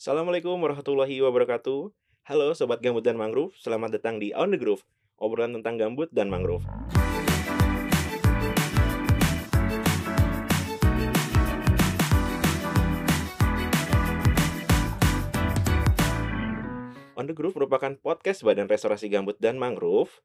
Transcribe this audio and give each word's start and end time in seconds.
Assalamualaikum 0.00 0.56
warahmatullahi 0.56 1.20
wabarakatuh. 1.20 1.92
Halo 2.24 2.56
Sobat 2.56 2.80
Gambut 2.80 3.04
dan 3.04 3.20
Mangrove, 3.20 3.52
selamat 3.60 4.00
datang 4.00 4.16
di 4.16 4.32
On 4.32 4.48
The 4.48 4.56
Groove, 4.56 4.80
obrolan 5.20 5.52
tentang 5.60 5.76
gambut 5.76 6.08
dan 6.08 6.32
mangrove. 6.32 6.64
On 17.20 17.28
The 17.28 17.36
Groove 17.36 17.60
merupakan 17.60 17.92
podcast 18.00 18.40
Badan 18.40 18.72
Restorasi 18.72 19.12
Gambut 19.12 19.36
dan 19.36 19.60
Mangrove 19.60 20.24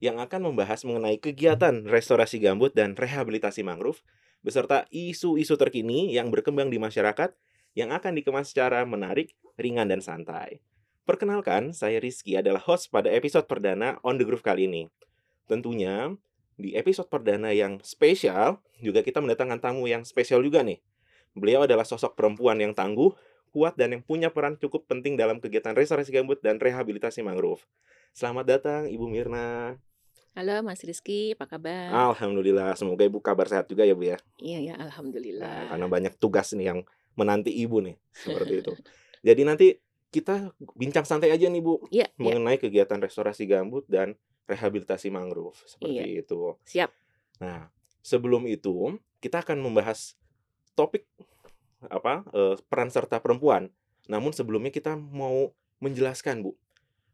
yang 0.00 0.16
akan 0.16 0.48
membahas 0.48 0.80
mengenai 0.88 1.20
kegiatan 1.20 1.84
restorasi 1.84 2.40
gambut 2.40 2.72
dan 2.72 2.96
rehabilitasi 2.96 3.68
mangrove 3.68 4.00
beserta 4.40 4.88
isu-isu 4.88 5.60
terkini 5.60 6.08
yang 6.08 6.32
berkembang 6.32 6.72
di 6.72 6.80
masyarakat 6.80 7.36
yang 7.74 7.94
akan 7.94 8.18
dikemas 8.18 8.50
secara 8.50 8.82
menarik, 8.82 9.34
ringan, 9.54 9.86
dan 9.86 10.02
santai. 10.02 10.58
Perkenalkan, 11.06 11.74
saya 11.74 11.98
Rizky 11.98 12.38
adalah 12.38 12.62
host 12.62 12.90
pada 12.90 13.10
episode 13.10 13.46
perdana 13.46 13.98
On 14.06 14.14
The 14.14 14.26
Groove 14.26 14.44
kali 14.44 14.66
ini. 14.70 14.86
Tentunya, 15.50 16.14
di 16.54 16.76
episode 16.78 17.10
perdana 17.10 17.50
yang 17.50 17.82
spesial, 17.82 18.62
juga 18.78 19.02
kita 19.02 19.18
mendatangkan 19.18 19.58
tamu 19.58 19.90
yang 19.90 20.06
spesial 20.06 20.44
juga 20.44 20.62
nih. 20.62 20.78
Beliau 21.34 21.66
adalah 21.66 21.86
sosok 21.86 22.14
perempuan 22.14 22.58
yang 22.62 22.74
tangguh, 22.74 23.10
kuat, 23.50 23.74
dan 23.74 23.94
yang 23.98 24.02
punya 24.06 24.30
peran 24.30 24.54
cukup 24.58 24.86
penting 24.86 25.18
dalam 25.18 25.42
kegiatan 25.42 25.74
restorasi 25.74 26.14
gambut 26.14 26.38
dan 26.42 26.58
rehabilitasi 26.62 27.22
mangrove. 27.26 27.66
Selamat 28.14 28.46
datang, 28.58 28.82
Ibu 28.86 29.06
Mirna. 29.10 29.78
Halo 30.38 30.62
Mas 30.62 30.78
Rizky, 30.86 31.34
apa 31.34 31.42
kabar? 31.50 31.90
Alhamdulillah, 31.90 32.78
semoga 32.78 33.02
Ibu 33.02 33.18
kabar 33.18 33.50
sehat 33.50 33.66
juga 33.66 33.82
ya 33.82 33.98
Bu 33.98 34.06
ya. 34.06 34.18
Iya 34.38 34.58
ya, 34.62 34.74
Nah, 34.78 34.86
alhamdulillah. 34.86 35.74
karena 35.74 35.86
banyak 35.90 36.14
tugas 36.22 36.54
nih 36.54 36.70
yang 36.70 36.80
menanti 37.14 37.50
Ibu 37.50 37.82
nih, 37.84 37.96
seperti 38.10 38.54
itu. 38.62 38.72
Jadi 39.26 39.42
nanti 39.44 39.66
kita 40.10 40.50
bincang 40.74 41.06
santai 41.06 41.30
aja 41.30 41.46
nih 41.46 41.62
Bu 41.62 41.86
iya, 41.88 42.10
mengenai 42.18 42.58
kegiatan 42.58 42.98
restorasi 42.98 43.46
gambut 43.46 43.86
dan 43.86 44.18
rehabilitasi 44.50 45.06
mangrove 45.08 45.54
seperti 45.62 46.02
Iya. 46.02 46.26
itu. 46.26 46.40
siap. 46.66 46.90
Nah, 47.38 47.70
sebelum 48.02 48.50
itu 48.50 48.98
kita 49.22 49.46
akan 49.46 49.62
membahas 49.62 50.18
topik 50.74 51.06
apa 51.86 52.26
eh, 52.34 52.56
peran 52.66 52.90
serta 52.90 53.22
perempuan. 53.22 53.70
Namun 54.10 54.34
sebelumnya 54.34 54.74
kita 54.74 54.98
mau 54.98 55.54
menjelaskan 55.78 56.42
Bu, 56.42 56.58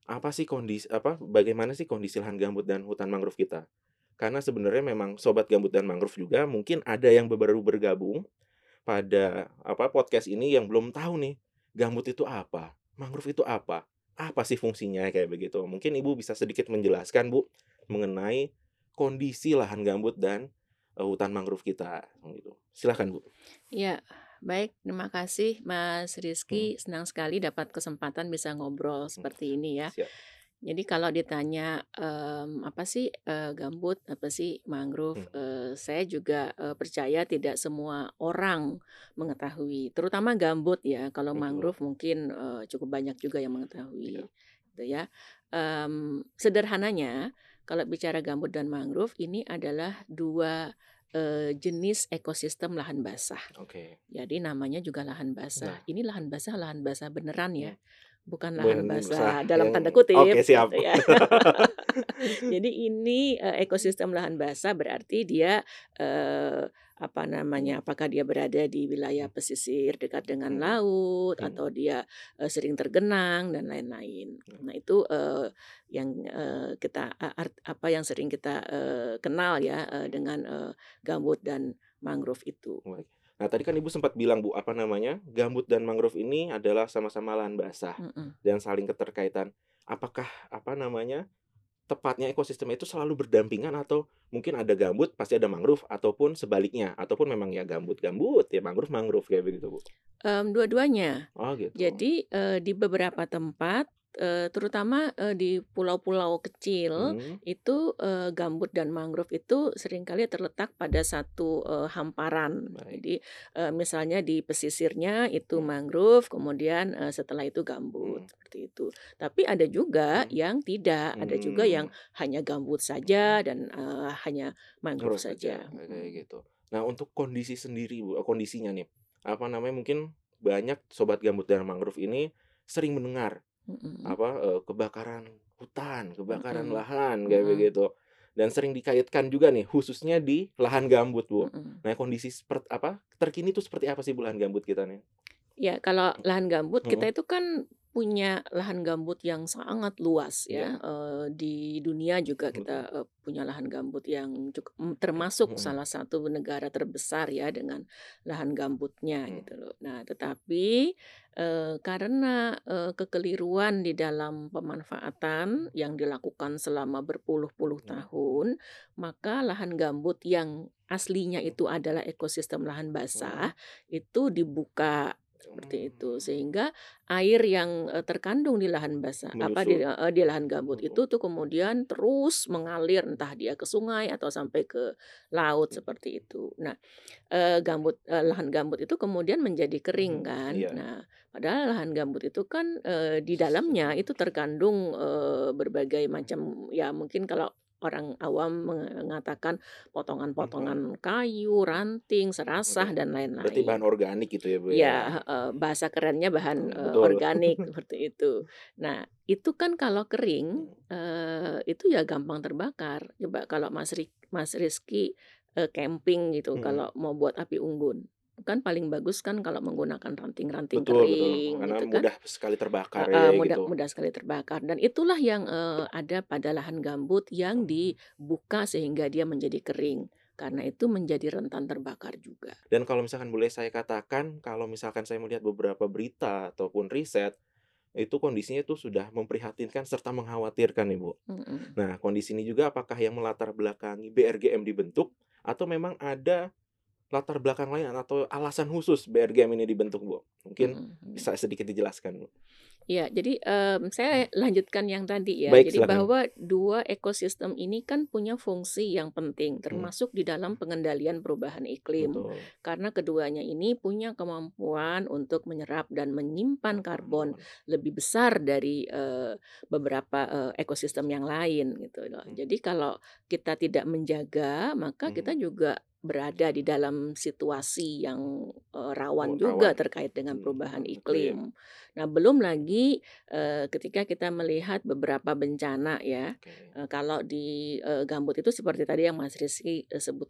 apa 0.09 0.33
sih 0.33 0.49
kondisi 0.49 0.89
apa 0.89 1.21
bagaimana 1.21 1.77
sih 1.77 1.85
kondisi 1.85 2.17
lahan 2.19 2.41
gambut 2.41 2.65
dan 2.65 2.83
hutan 2.83 3.13
mangrove 3.13 3.37
kita? 3.37 3.69
Karena 4.17 4.41
sebenarnya 4.41 4.81
memang 4.81 5.21
sobat 5.21 5.45
gambut 5.45 5.69
dan 5.69 5.85
mangrove 5.85 6.17
juga 6.17 6.49
mungkin 6.49 6.81
ada 6.89 7.13
yang 7.13 7.29
baru 7.29 7.61
bergabung 7.61 8.25
pada 8.87 9.51
apa 9.67 9.91
podcast 9.91 10.31
ini 10.31 10.55
yang 10.55 10.71
belum 10.71 10.95
tahu 10.95 11.19
nih 11.19 11.35
gambut 11.75 12.07
itu 12.07 12.23
apa, 12.23 12.71
mangrove 12.95 13.35
itu 13.35 13.43
apa, 13.43 13.83
apa 14.15 14.43
sih 14.47 14.55
fungsinya 14.55 15.11
kayak 15.11 15.27
begitu. 15.27 15.59
Mungkin 15.67 15.93
Ibu 15.99 16.15
bisa 16.15 16.33
sedikit 16.39 16.71
menjelaskan 16.71 17.29
Bu 17.29 17.51
mengenai 17.91 18.55
kondisi 18.95 19.59
lahan 19.59 19.83
gambut 19.83 20.15
dan 20.17 20.49
eh, 20.95 21.05
hutan 21.05 21.35
mangrove 21.35 21.67
kita 21.67 22.07
gitu. 22.31 22.55
Silahkan 22.71 23.11
Bu. 23.11 23.27
Ya, 23.69 24.01
baik. 24.39 24.73
Terima 24.87 25.11
kasih 25.11 25.61
Mas 25.67 26.15
Hmm, 26.17 26.23
Rizky. 26.23 26.79
Senang 26.79 27.05
sekali 27.05 27.43
dapat 27.43 27.75
kesempatan 27.75 28.31
bisa 28.31 28.55
ngobrol 28.55 29.11
hmm, 29.11 29.13
seperti 29.13 29.59
ini 29.59 29.83
ya. 29.83 29.91
siap. 29.91 30.09
Jadi 30.67 30.83
kalau 30.83 31.15
ditanya 31.15 31.79
em, 31.95 32.67
apa 32.67 32.83
sih 32.83 33.07
eh, 33.07 33.51
gambut, 33.55 34.03
apa 34.11 34.27
sih 34.27 34.59
mangrove, 34.67 35.23
Hmm, 35.31 35.39
eh, 35.39 35.71
saya 35.79 36.03
juga 36.11 36.51
eh, 36.59 36.75
percaya 36.75 37.23
tidak 37.23 37.55
semua 37.55 38.11
orang 38.19 38.75
mengetahui, 39.15 39.95
terutama 39.95 40.35
gambut 40.35 40.83
ya. 40.83 41.15
Kalau 41.15 41.33
betul. 41.39 41.43
mangrove 41.47 41.79
mungkin 41.87 42.19
eh, 42.35 42.63
cukup 42.67 42.89
banyak 42.99 43.17
juga 43.23 43.39
yang 43.39 43.55
Iya. 43.55 43.59
mengetahui, 43.63 44.27
gitu 44.75 44.83
ya. 44.83 45.07
Em, 45.55 46.27
sederhananya, 46.35 47.31
kalau 47.63 47.87
bicara 47.87 48.19
gambut 48.19 48.51
dan 48.51 48.67
mangrove 48.67 49.15
ini 49.23 49.47
adalah 49.47 50.03
dua 50.11 50.75
eh, 51.15 51.55
jenis 51.55 52.11
ekosistem 52.11 52.75
lahan 52.75 53.01
basah. 53.07 53.41
Oke. 53.57 54.03
Jadi 54.11 54.39
namanya 54.43 54.79
juga 54.83 55.03
lahan 55.03 55.33
basah. 55.35 55.71
Nah, 55.71 55.79
Ini 55.89 56.03
lahan 56.07 56.27
basah, 56.31 56.55
lahan 56.59 56.83
basah 56.85 57.09
beneran 57.11 57.55
ya, 57.57 57.73
hmm, 57.75 57.83
bukan 58.27 58.53
lahan 58.59 58.85
basah 58.91 59.43
dalam 59.47 59.71
yang 59.71 59.75
tanda 59.75 59.91
oke 59.91 59.95
kutip 59.95 60.37
siap. 60.43 60.69
gitu 60.71 60.77
ya. 60.77 60.95
Jadi 62.53 62.71
ini 62.91 63.39
eh, 63.39 63.63
ekosistem 63.65 64.13
lahan 64.13 64.37
basah 64.37 64.75
berarti 64.77 65.25
dia 65.25 65.63
eh, 65.99 66.63
apa 66.97 67.23
namanya? 67.29 67.81
Apakah 67.85 68.09
dia 68.09 68.25
berada 68.25 68.65
di 68.69 68.89
wilayah 68.89 69.29
pesisir 69.29 69.97
dekat 70.01 70.25
dengan 70.29 70.53
Hmm, 70.53 70.61
laut 70.61 71.37
hmm, 71.39 71.47
atau 71.53 71.67
dia 71.73 72.05
eh, 72.41 72.51
sering 72.51 72.75
tergenang 72.77 73.53
dan 73.55 73.69
lain-lain. 73.71 74.41
hmm. 74.47 74.67
Nah, 74.67 74.75
itu 74.75 75.05
eh, 75.09 75.47
yang 75.93 76.09
eh, 76.27 76.71
kita 76.81 77.15
art- 77.19 77.63
apa 77.65 77.87
yang 77.93 78.05
sering 78.05 78.29
kita 78.33 78.55
eh, 78.67 79.15
kenal 79.23 79.61
ya 79.63 79.87
eh, 79.89 80.09
dengan 80.11 80.39
eh, 80.45 80.73
gambut 81.05 81.41
dan 81.45 81.77
mangrove 82.03 82.43
itu. 82.49 82.81
Baik. 82.85 83.16
Nah, 83.37 83.53
tadi 83.53 83.69
kan 83.69 83.77
Ibu 83.77 83.93
sempat 83.93 84.17
bilang 84.17 84.41
Bu, 84.41 84.57
apa 84.57 84.73
namanya? 84.73 85.21
Gambut 85.29 85.69
dan 85.69 85.85
mangrove 85.85 86.17
ini 86.17 86.49
adalah 86.49 86.89
sama-sama 86.89 87.37
lahan 87.37 87.61
basah 87.61 87.93
Mm-mm. 88.01 88.33
dan 88.41 88.57
saling 88.65 88.89
keterkaitan. 88.89 89.53
Apakah 89.85 90.25
apa 90.49 90.73
namanya? 90.73 91.29
Tepatnya 91.87 92.27
ekosistem 92.27 92.75
itu 92.75 92.83
selalu 92.83 93.23
berdampingan 93.23 93.71
atau 93.79 94.11
mungkin 94.35 94.59
ada 94.59 94.75
gambut 94.75 95.15
pasti 95.15 95.39
ada 95.39 95.47
mangrove 95.47 95.87
ataupun 95.87 96.35
sebaliknya 96.35 96.99
ataupun 96.99 97.31
memang 97.31 97.55
ya 97.55 97.63
gambut 97.63 98.03
gambut 98.03 98.51
ya 98.51 98.59
mangrove 98.59 98.91
mangrove 98.91 99.29
kayak 99.31 99.47
begitu 99.47 99.71
Bu. 99.71 99.79
Em, 100.27 100.51
dua-duanya. 100.51 101.31
Oh 101.39 101.55
gitu. 101.55 101.71
Jadi 101.79 102.27
eh, 102.27 102.59
di 102.59 102.73
beberapa 102.75 103.23
tempat, 103.31 103.87
eh, 104.19 104.49
terutama 104.51 105.13
eh, 105.17 105.35
di 105.37 105.61
pulau-pulau 105.63 106.41
kecil, 106.43 107.17
Hmm, 107.17 107.37
itu 107.45 107.93
eh, 108.01 108.33
gambut 108.33 108.73
dan 108.73 108.91
mangrove 108.91 109.31
itu 109.33 109.71
sering 109.77 110.03
kali 110.09 110.27
terletak 110.27 110.73
pada 110.81 111.01
satu 111.05 111.63
eh, 111.65 111.89
hamparan. 111.93 112.73
baik. 112.73 113.01
Jadi 113.01 113.15
eh, 113.57 113.73
misalnya 113.73 114.19
di 114.25 114.41
pesisirnya 114.41 115.29
itu 115.31 115.61
Hmm, 115.61 115.69
mangrove, 115.69 116.27
kemudian 116.33 116.97
eh, 116.97 117.13
setelah 117.13 117.45
itu 117.47 117.61
gambut 117.63 118.25
hmm, 118.25 118.29
seperti 118.29 118.59
itu. 118.73 118.87
Tapi 119.17 119.43
ada 119.47 119.65
juga 119.69 120.25
hmm, 120.25 120.33
yang 120.33 120.57
tidak, 120.65 121.17
ada 121.21 121.37
juga 121.37 121.65
yang 121.69 121.87
hmm, 121.89 122.19
hanya 122.21 122.41
gambut 122.43 122.81
hmm. 122.81 122.89
saja 122.91 123.41
dan 123.45 123.69
eh, 123.71 124.11
hanya 124.27 124.57
mangrove 124.83 125.19
Mangrove 125.19 125.21
saja 125.21 125.55
saja. 125.55 125.71
kayak 125.87 126.11
Mm-mm. 126.11 126.17
gitu. 126.25 126.39
Nah, 126.75 126.83
untuk 126.83 127.11
kondisi 127.15 127.55
sendiri 127.55 128.03
Bu, 128.03 128.19
kondisinya 128.27 128.71
nih. 128.75 128.87
Apa 129.23 129.47
namanya? 129.47 129.75
Mungkin 129.83 130.11
banyak 130.43 130.79
sobat 130.91 131.23
gambut 131.23 131.47
dan 131.49 131.63
mangrove 131.67 131.99
ini 131.99 132.31
sering 132.67 132.95
mendengar 132.99 133.46
Mm-mm. 133.69 133.95
apa 134.07 134.29
eh, 134.47 134.61
kebakaran 134.69 135.25
hutan, 135.59 136.05
kebakaran 136.19 136.69
Mm-mm. 136.69 136.77
lahan 136.77 137.19
kayak 137.31 137.45
Mm-mm. 137.45 137.53
begitu. 137.53 137.85
Dan 138.37 138.49
sering 138.53 138.73
dikaitkan 138.77 139.33
juga 139.33 139.49
nih 139.49 139.65
khususnya 139.65 140.21
di 140.21 140.53
lahan 140.61 140.87
gambut, 140.93 141.25
Bu. 141.33 141.43
Mm-mm. 141.47 141.81
Nah, 141.85 141.95
kondisi 141.97 142.29
seperti 142.29 142.67
apa? 142.69 143.01
Terkini 143.21 143.51
tuh 143.57 143.65
seperti 143.65 143.87
apa 143.89 144.01
sih 144.05 144.13
Bu 144.17 144.23
lahan 144.27 144.37
gambut 144.39 144.63
kita 144.67 144.85
nih? 144.85 145.01
Ya, 145.57 145.81
kalau 145.81 146.13
lahan 146.21 146.53
gambut 146.53 146.85
Hmm, 146.85 146.93
kita 146.93 147.09
itu 147.09 147.25
kan 147.25 147.65
punya 147.97 148.45
lahan 148.53 148.85
gambut 148.85 149.17
yang 149.25 149.49
sangat 149.49 149.97
luas 150.05 150.45
ya, 150.53 150.77
ya. 150.77 150.85
Eh, 150.85 151.27
di 151.33 151.81
dunia 151.81 152.21
juga 152.21 152.53
kita 152.53 152.93
eh, 152.93 153.09
punya 153.25 153.41
lahan 153.41 153.73
gambut 153.73 154.05
yang 154.05 154.53
cukup 154.53 154.77
mm, 154.77 154.95
termasuk 155.01 155.57
Hmm, 155.57 155.65
salah 155.65 155.89
satu 155.89 156.29
negara 156.29 156.69
terbesar 156.69 157.33
ya 157.33 157.49
dengan 157.49 157.89
lahan 158.29 158.53
gambutnya 158.53 159.25
hmm, 159.25 159.33
gitu 159.41 159.53
loh. 159.57 159.73
Nah, 159.81 160.05
tetapi 160.05 160.93
eh, 161.41 161.75
karena 161.81 162.53
eh, 162.69 162.93
kekeliruan 162.93 163.81
di 163.81 163.97
dalam 163.97 164.53
pemanfaatan 164.53 165.73
yang 165.73 165.97
dilakukan 165.97 166.61
selama 166.61 167.01
berpuluh-puluh 167.01 167.81
hmm, 167.81 167.91
tahun, 167.97 168.61
maka 169.01 169.41
lahan 169.41 169.73
gambut 169.81 170.21
yang 170.21 170.69
aslinya 170.93 171.41
itu 171.41 171.65
adalah 171.65 172.05
ekosistem 172.05 172.69
lahan 172.69 172.93
hmm, 172.93 172.97
basah 173.01 173.57
itu 173.89 174.29
dibuka 174.29 175.17
seperti 175.47 175.95
itu 175.95 176.11
hmm. 176.17 176.23
sehingga 176.23 176.65
air 177.07 177.41
yang 177.47 177.87
terkandung 178.03 178.59
di 178.59 178.67
lahan 178.67 178.99
basah 178.99 179.31
apa 179.31 179.63
di, 179.63 179.79
eh, 179.79 180.11
di 180.11 180.23
lahan 180.27 180.51
gambut 180.51 180.83
Betul. 180.83 180.91
itu 180.91 181.01
tuh 181.07 181.21
kemudian 181.23 181.87
terus 181.87 182.51
mengalir 182.51 183.07
entah 183.07 183.33
dia 183.39 183.55
ke 183.55 183.63
sungai 183.63 184.11
atau 184.11 184.27
sampai 184.27 184.67
ke 184.67 184.99
laut 185.31 185.67
Hmm, 185.67 185.77
seperti 185.83 186.09
itu. 186.23 186.55
Nah, 186.63 186.75
eh, 187.29 187.59
gambut 187.61 188.01
eh, 188.07 188.25
lahan 188.25 188.49
gambut 188.49 188.79
itu 188.81 188.95
kemudian 188.97 189.43
menjadi 189.43 189.79
kering 189.83 190.23
hmm, 190.23 190.27
kan. 190.27 190.55
Iya. 190.55 190.71
Nah, 190.73 190.97
padahal 191.35 191.77
lahan 191.77 191.91
gambut 191.93 192.23
itu 192.25 192.49
kan 192.49 192.81
di 193.21 193.35
dalamnya 193.37 193.93
itu 193.93 194.17
terkandung 194.17 194.97
berbagai 195.53 196.09
macam 196.09 196.73
ya 196.73 196.97
mungkin 196.97 197.29
kalau 197.29 197.53
orang 197.87 198.07
awam 198.19 198.53
mengatakan 198.69 199.63
potongan-potongan 199.95 200.99
kayu, 200.99 201.63
ranting, 201.63 202.35
serasah 202.35 202.91
dan 202.93 203.15
Berarti 203.41 203.61
bahan 203.63 203.83
lain-lain. 203.83 203.91
organik 203.91 204.29
gitu 204.33 204.47
ya, 204.51 204.59
Bu 204.59 204.69
ya. 204.73 204.77
Ya, 204.77 204.97
heeh, 205.23 205.47
bahasa 205.55 205.87
kerennya 205.95 206.29
bahan 206.35 206.59
Hmm, 206.59 206.75
eh, 206.75 206.83
betul. 206.91 207.03
organik 207.07 207.57
seperti 207.69 207.97
itu. 208.11 208.33
Nah, 208.83 209.07
itu 209.31 209.51
kan 209.55 209.79
kalau 209.79 210.05
kering 210.11 210.49
Hmm, 210.67 210.95
eh, 210.95 211.59
itu 211.71 211.85
ya 211.95 212.03
gampang 212.03 212.43
terbakar. 212.43 213.15
Coba 213.21 213.47
kalau 213.47 213.69
Mas 213.71 213.95
Rik, 213.95 214.11
Mas 214.35 214.53
Rizky 214.59 215.15
eh, 215.57 215.69
camping 215.73 216.35
gitu, 216.37 216.59
hmm, 216.59 216.63
kalau 216.65 216.91
mau 216.99 217.15
buat 217.17 217.35
api 217.39 217.57
unggun, 217.63 218.05
kan 218.45 218.59
paling 218.67 218.87
bagus 218.93 219.19
kan 219.27 219.41
kalau 219.47 219.61
menggunakan 219.65 220.13
ranting-ranting 220.21 220.83
Betul 220.87 221.03
betul, 221.13 221.31
kering 221.33 221.55
karena 221.59 221.77
gitu 221.77 221.85
kan. 221.89 222.05
mudah 222.05 222.15
sekali 222.35 222.55
terbakar 222.63 223.07
Heeh, 223.07 223.29
ya 223.29 223.33
mudah 223.39 223.59
gitu. 223.59 223.65
mudah 223.71 223.89
sekali 223.93 224.11
terbakar 224.17 224.61
dan 224.65 224.79
itulah 224.81 225.19
yang, 225.21 225.45
eee, 225.47 225.85
ada 226.01 226.19
pada 226.25 226.51
lahan 226.57 226.79
gambut 226.81 227.25
yang 227.33 227.69
dibuka 227.69 228.65
sehingga 228.67 229.07
dia 229.15 229.25
menjadi 229.29 229.61
kering, 229.63 230.09
karena 230.41 230.63
itu 230.67 230.85
menjadi 230.89 231.27
rentan 231.41 231.65
terbakar 231.71 232.15
juga. 232.23 232.57
Dan 232.67 232.83
kalau 232.83 233.07
misalkan 233.07 233.31
boleh 233.31 233.47
saya 233.47 233.71
katakan, 233.71 234.43
kalau 234.43 234.67
misalkan 234.67 235.07
saya 235.07 235.23
melihat 235.23 235.43
beberapa 235.47 235.87
berita 235.87 236.51
ataupun 236.51 236.91
riset, 236.91 237.39
itu 237.97 238.17
kondisinya 238.19 238.63
itu 238.67 238.75
sudah 238.79 239.11
memprihatinkan 239.15 239.85
serta 239.87 240.11
mengkhawatirkan 240.15 240.87
nih, 240.91 240.99
Bu. 241.01 241.13
Mhm. 241.29 241.77
Nah, 241.79 241.99
kondisi 242.03 242.35
ini 242.37 242.45
juga 242.47 242.71
apakah 242.75 242.99
yang 242.99 243.17
melatar 243.19 243.53
belakangi 243.57 244.11
BRGM 244.15 244.63
dibentuk 244.67 245.15
atau 245.45 245.65
memang 245.69 245.95
ada 246.03 246.51
latar 247.15 247.39
belakang 247.43 247.71
lain 247.75 247.91
atau 247.95 248.27
alasan 248.31 248.69
khusus 248.73 249.07
BRGM 249.11 249.53
ini 249.57 249.65
dibentuk, 249.69 250.03
Bu? 250.03 250.19
Mungkin 250.47 250.77
Mhm 250.77 250.99
mhm. 251.03 251.17
bisa 251.17 251.35
sedikit 251.39 251.65
dijelaskan, 251.69 252.21
Bu. 252.23 252.29
Iya, 252.87 253.11
jadi, 253.11 253.43
mmm, 253.43 253.91
saya 253.91 254.31
lanjutkan 254.31 254.87
yang 254.87 255.11
tadi 255.11 255.43
ya. 255.43 255.59
Baik, 255.59 255.67
Jadi 255.67 255.83
silakan. 255.83 255.83
bahwa 255.83 256.23
2 256.39 256.87
ekosistem 256.87 257.59
ini 257.59 257.83
kan 257.83 258.07
punya 258.07 258.39
fungsi 258.39 258.95
yang 258.95 259.11
penting, 259.11 259.59
Hmm. 259.71 259.97
termasuk 259.99 260.15
di 260.15 260.23
dalam 260.23 260.55
pengendalian 260.55 261.19
perubahan 261.19 261.67
iklim. 261.67 262.23
Betul. 262.23 262.51
Karena 262.63 262.95
keduanya 262.95 263.43
ini 263.43 263.75
punya 263.75 264.15
kemampuan 264.15 265.11
untuk 265.11 265.51
menyerap 265.51 265.91
dan 265.91 266.15
menyimpan 266.15 266.79
karbon 266.87 267.35
lebih 267.67 267.99
besar 267.99 268.39
dari, 268.39 268.87
eee, 268.87 269.35
beberapa, 269.67 270.21
eee, 270.31 270.51
ekosistem 270.63 271.11
yang 271.11 271.27
lain 271.27 271.75
gitu 271.83 272.07
loh. 272.07 272.23
Hmm. 272.25 272.37
Jadi 272.39 272.55
kalau 272.63 273.03
kita 273.27 273.59
tidak 273.59 273.83
menjaga, 273.91 274.79
maka 274.79 275.11
kita 275.11 275.35
Mhm. 275.35 275.35
juga 275.35 275.75
berada 276.09 276.49
di 276.55 276.63
dalam 276.67 277.13
situasi 277.19 278.07
yang, 278.07 278.51
eee, 278.75 278.93
rawan 278.97 279.31
Oh, 279.31 279.37
juga 279.37 279.75
rawan. 279.75 279.77
terkait 279.77 280.15
dengan 280.17 280.39
Hmm, 280.39 280.43
perubahan 280.43 280.83
ya. 280.83 280.87
iklim. 280.87 281.53
Nah, 281.99 282.07
belum 282.09 282.41
lagi, 282.43 283.03
eee, 283.31 283.67
ketika 283.73 284.07
kita 284.09 284.31
melihat 284.35 284.81
beberapa 284.87 285.35
bencana 285.37 285.99
ya, 286.05 286.35
Oke. 286.35 286.77
eee, 286.77 286.87
kalau 286.91 287.21
di, 287.27 287.79
eee, 287.83 288.05
gambut 288.09 288.39
itu 288.41 288.51
seperti 288.55 288.85
tadi 288.89 289.09
yang 289.09 289.17
Mas 289.19 289.35
Rizky, 289.39 289.85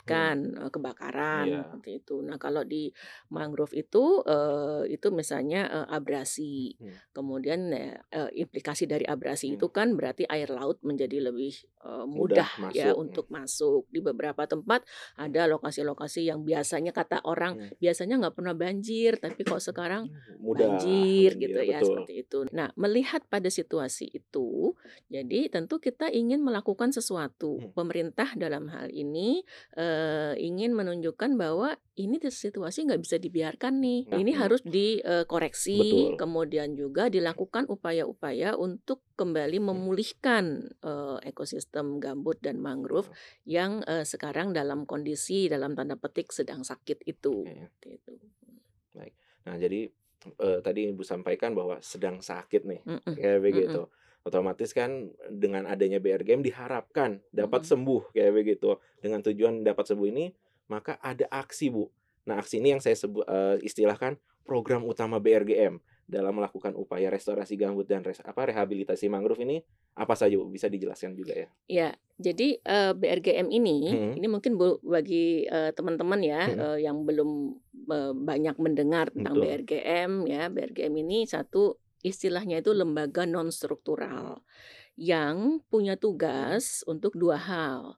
Hmm. 0.06 0.36
sebutkan, 0.36 0.56
eee, 0.58 0.70
kebakaran 0.72 1.48
Iya. 1.48 1.60
seperti 1.68 2.00
itu. 2.02 2.20
Nah, 2.24 2.36
kalau 2.40 2.62
di 2.64 2.90
mangrove 3.32 3.74
itu, 3.76 4.22
eee, 4.26 4.96
itu 4.98 5.08
misalnya, 5.14 5.68
eee, 5.70 5.86
abrasi, 5.96 6.76
Hmm. 6.80 6.96
kemudian, 7.16 7.72
eee, 7.72 8.30
implikasi 8.46 8.84
dari 8.88 9.04
abrasi 9.08 9.46
Hmm. 9.48 9.60
itu 9.60 9.72
kan 9.72 9.96
berarti 9.98 10.24
air 10.28 10.48
laut 10.52 10.78
menjadi 10.84 11.18
lebih, 11.32 11.54
eee, 11.82 12.04
Mudah 12.14 12.46
mudah 12.46 12.48
ya 12.70 12.92
masuk, 12.94 12.96
untuk 12.96 13.26
hmm. 13.26 13.26
masuk. 13.32 13.88
Di 13.90 14.00
beberapa 14.04 14.44
tempat 14.46 14.84
Hmm. 15.18 15.36
ada 15.36 15.48
lokasi-lokasi 15.66 16.30
yang 16.30 16.46
biasanya 16.46 16.94
kata 16.94 17.26
orang, 17.26 17.58
Hmm. 17.58 17.74
biasanya 17.82 18.14
nggak 18.22 18.34
pernah 18.38 18.54
banjir, 18.54 19.18
tapi 19.18 19.42
kok 19.42 19.58
sekarang 19.58 20.06
Mudah 20.38 20.78
banjir 20.78 21.34
gitu 21.34 21.58
ya, 21.58 21.82
betul. 21.82 21.90
seperti 21.90 22.12
itu. 22.22 22.38
Nah, 22.54 22.70
melihat 22.78 23.26
pada 23.26 23.50
situasi 23.50 24.06
itu, 24.14 24.78
jadi 25.10 25.50
tentu 25.50 25.82
kita 25.82 26.06
ingin 26.14 26.38
melakukan 26.46 26.94
sesuatu. 26.94 27.58
Hmm. 27.58 27.74
Pemerintah 27.74 28.30
dalam 28.38 28.70
hal 28.70 28.94
ini, 28.94 29.42
eee, 29.74 30.38
ingin 30.38 30.70
menunjukkan 30.78 31.34
bahwa 31.34 31.74
ini 31.96 32.16
situasi 32.20 32.78
nggak 32.86 33.02
bisa 33.04 33.16
dibiarkan 33.16 33.74
nih. 33.80 34.00
Nah, 34.06 34.22
Ini 34.22 34.32
hmm. 34.32 34.40
harus 34.40 34.60
di, 34.64 35.00
eee, 35.00 35.24
koreksi, 35.32 35.78
Betul. 35.78 36.20
kemudian 36.20 36.76
juga 36.76 37.08
dilakukan 37.08 37.64
upaya-upaya 37.72 38.52
untuk 38.60 39.00
kembali 39.16 39.58
Hmm. 39.70 39.86
memulihkan, 39.86 40.44
eee, 40.84 41.16
ekosistem 41.32 41.96
gambut 42.04 42.36
dan 42.44 42.60
mangrove 42.60 43.08
yang, 43.48 43.80
eee, 43.88 44.04
sekarang 44.04 44.52
dalam 44.52 44.84
kondisi 44.84 45.48
dalam 45.48 45.72
tanda 45.78 45.96
petik 45.96 46.28
sedang 46.36 46.60
sakit 46.64 47.00
itu, 47.08 47.56
itu. 47.96 48.12
Baik. 48.96 49.14
Nah, 49.46 49.56
jadi, 49.60 49.80
eee, 50.40 50.58
tadi 50.64 50.80
Ibu 50.92 51.02
sampaikan 51.04 51.52
bahwa 51.52 51.78
sedang 51.84 52.18
sakit 52.24 52.64
nih, 52.64 52.82
Mhm 52.84 53.02
kayak 53.12 53.40
mhm. 53.50 53.84
begitu. 53.84 53.90
Otomatis 54.26 54.74
kan 54.74 55.14
dengan 55.30 55.70
adanya 55.70 56.02
BRGM 56.02 56.42
diharapkan 56.42 57.22
dapat 57.30 57.62
sembuh, 57.68 58.10
kayak 58.16 58.32
begitu. 58.34 58.74
Dengan 58.98 59.22
tujuan 59.22 59.62
dapat 59.62 59.84
sembuh 59.86 60.08
ini, 60.10 60.24
maka 60.72 60.98
ada 61.02 61.26
aksi, 61.30 61.70
Bu. 61.72 61.88
Nah, 62.28 62.38
aksi 62.42 62.58
ini 62.62 62.74
yang 62.78 62.82
saya 62.84 62.94
sebut 62.98 63.24
eee, 63.28 63.62
istilahkan 63.66 64.18
program 64.46 64.82
utama 64.86 65.18
BRGM 65.22 65.78
dalam 66.10 66.38
melakukan 66.38 66.74
upaya 66.78 67.10
restorasi 67.10 67.54
gambut 67.58 67.86
dan 67.90 68.02
res 68.06 68.18
apa, 68.22 68.46
rehabilitasi 68.50 69.06
mangrove 69.10 69.42
ini 69.46 69.62
apa 69.98 70.14
saja, 70.18 70.34
Bu? 70.38 70.48
Bisa 70.50 70.66
dijelaskan 70.70 71.14
juga 71.18 71.34
ya? 71.36 71.48
Iya, 71.70 71.98
jadi, 72.22 72.62
eee, 72.62 72.92
BRGM 72.94 73.50
ini, 73.50 73.74
Mhm. 73.84 74.18
ini 74.18 74.26
mungkin 74.30 74.54
bu 74.54 74.78
bagi, 74.86 75.42
eee, 75.50 75.74
teman-teman 75.74 76.22
ya, 76.22 76.42
Mhm. 76.44 76.66
eee, 76.78 76.86
yang 76.86 77.02
belum, 77.02 77.58
eee, 77.90 78.12
banyak 78.14 78.54
mendengar 78.62 79.10
tentang 79.10 79.34
Betul. 79.34 79.66
BRGM 79.66 80.30
ya. 80.30 80.46
BRGM 80.46 80.94
ini 81.02 81.26
satu 81.26 81.82
istilahnya 82.06 82.62
itu 82.62 82.70
lembaga 82.70 83.26
non 83.26 83.50
struktural 83.50 84.46
yang 84.98 85.62
punya 85.72 85.94
tugas 85.96 86.82
untuk 86.90 87.14
2 87.14 87.38
hal. 87.38 87.96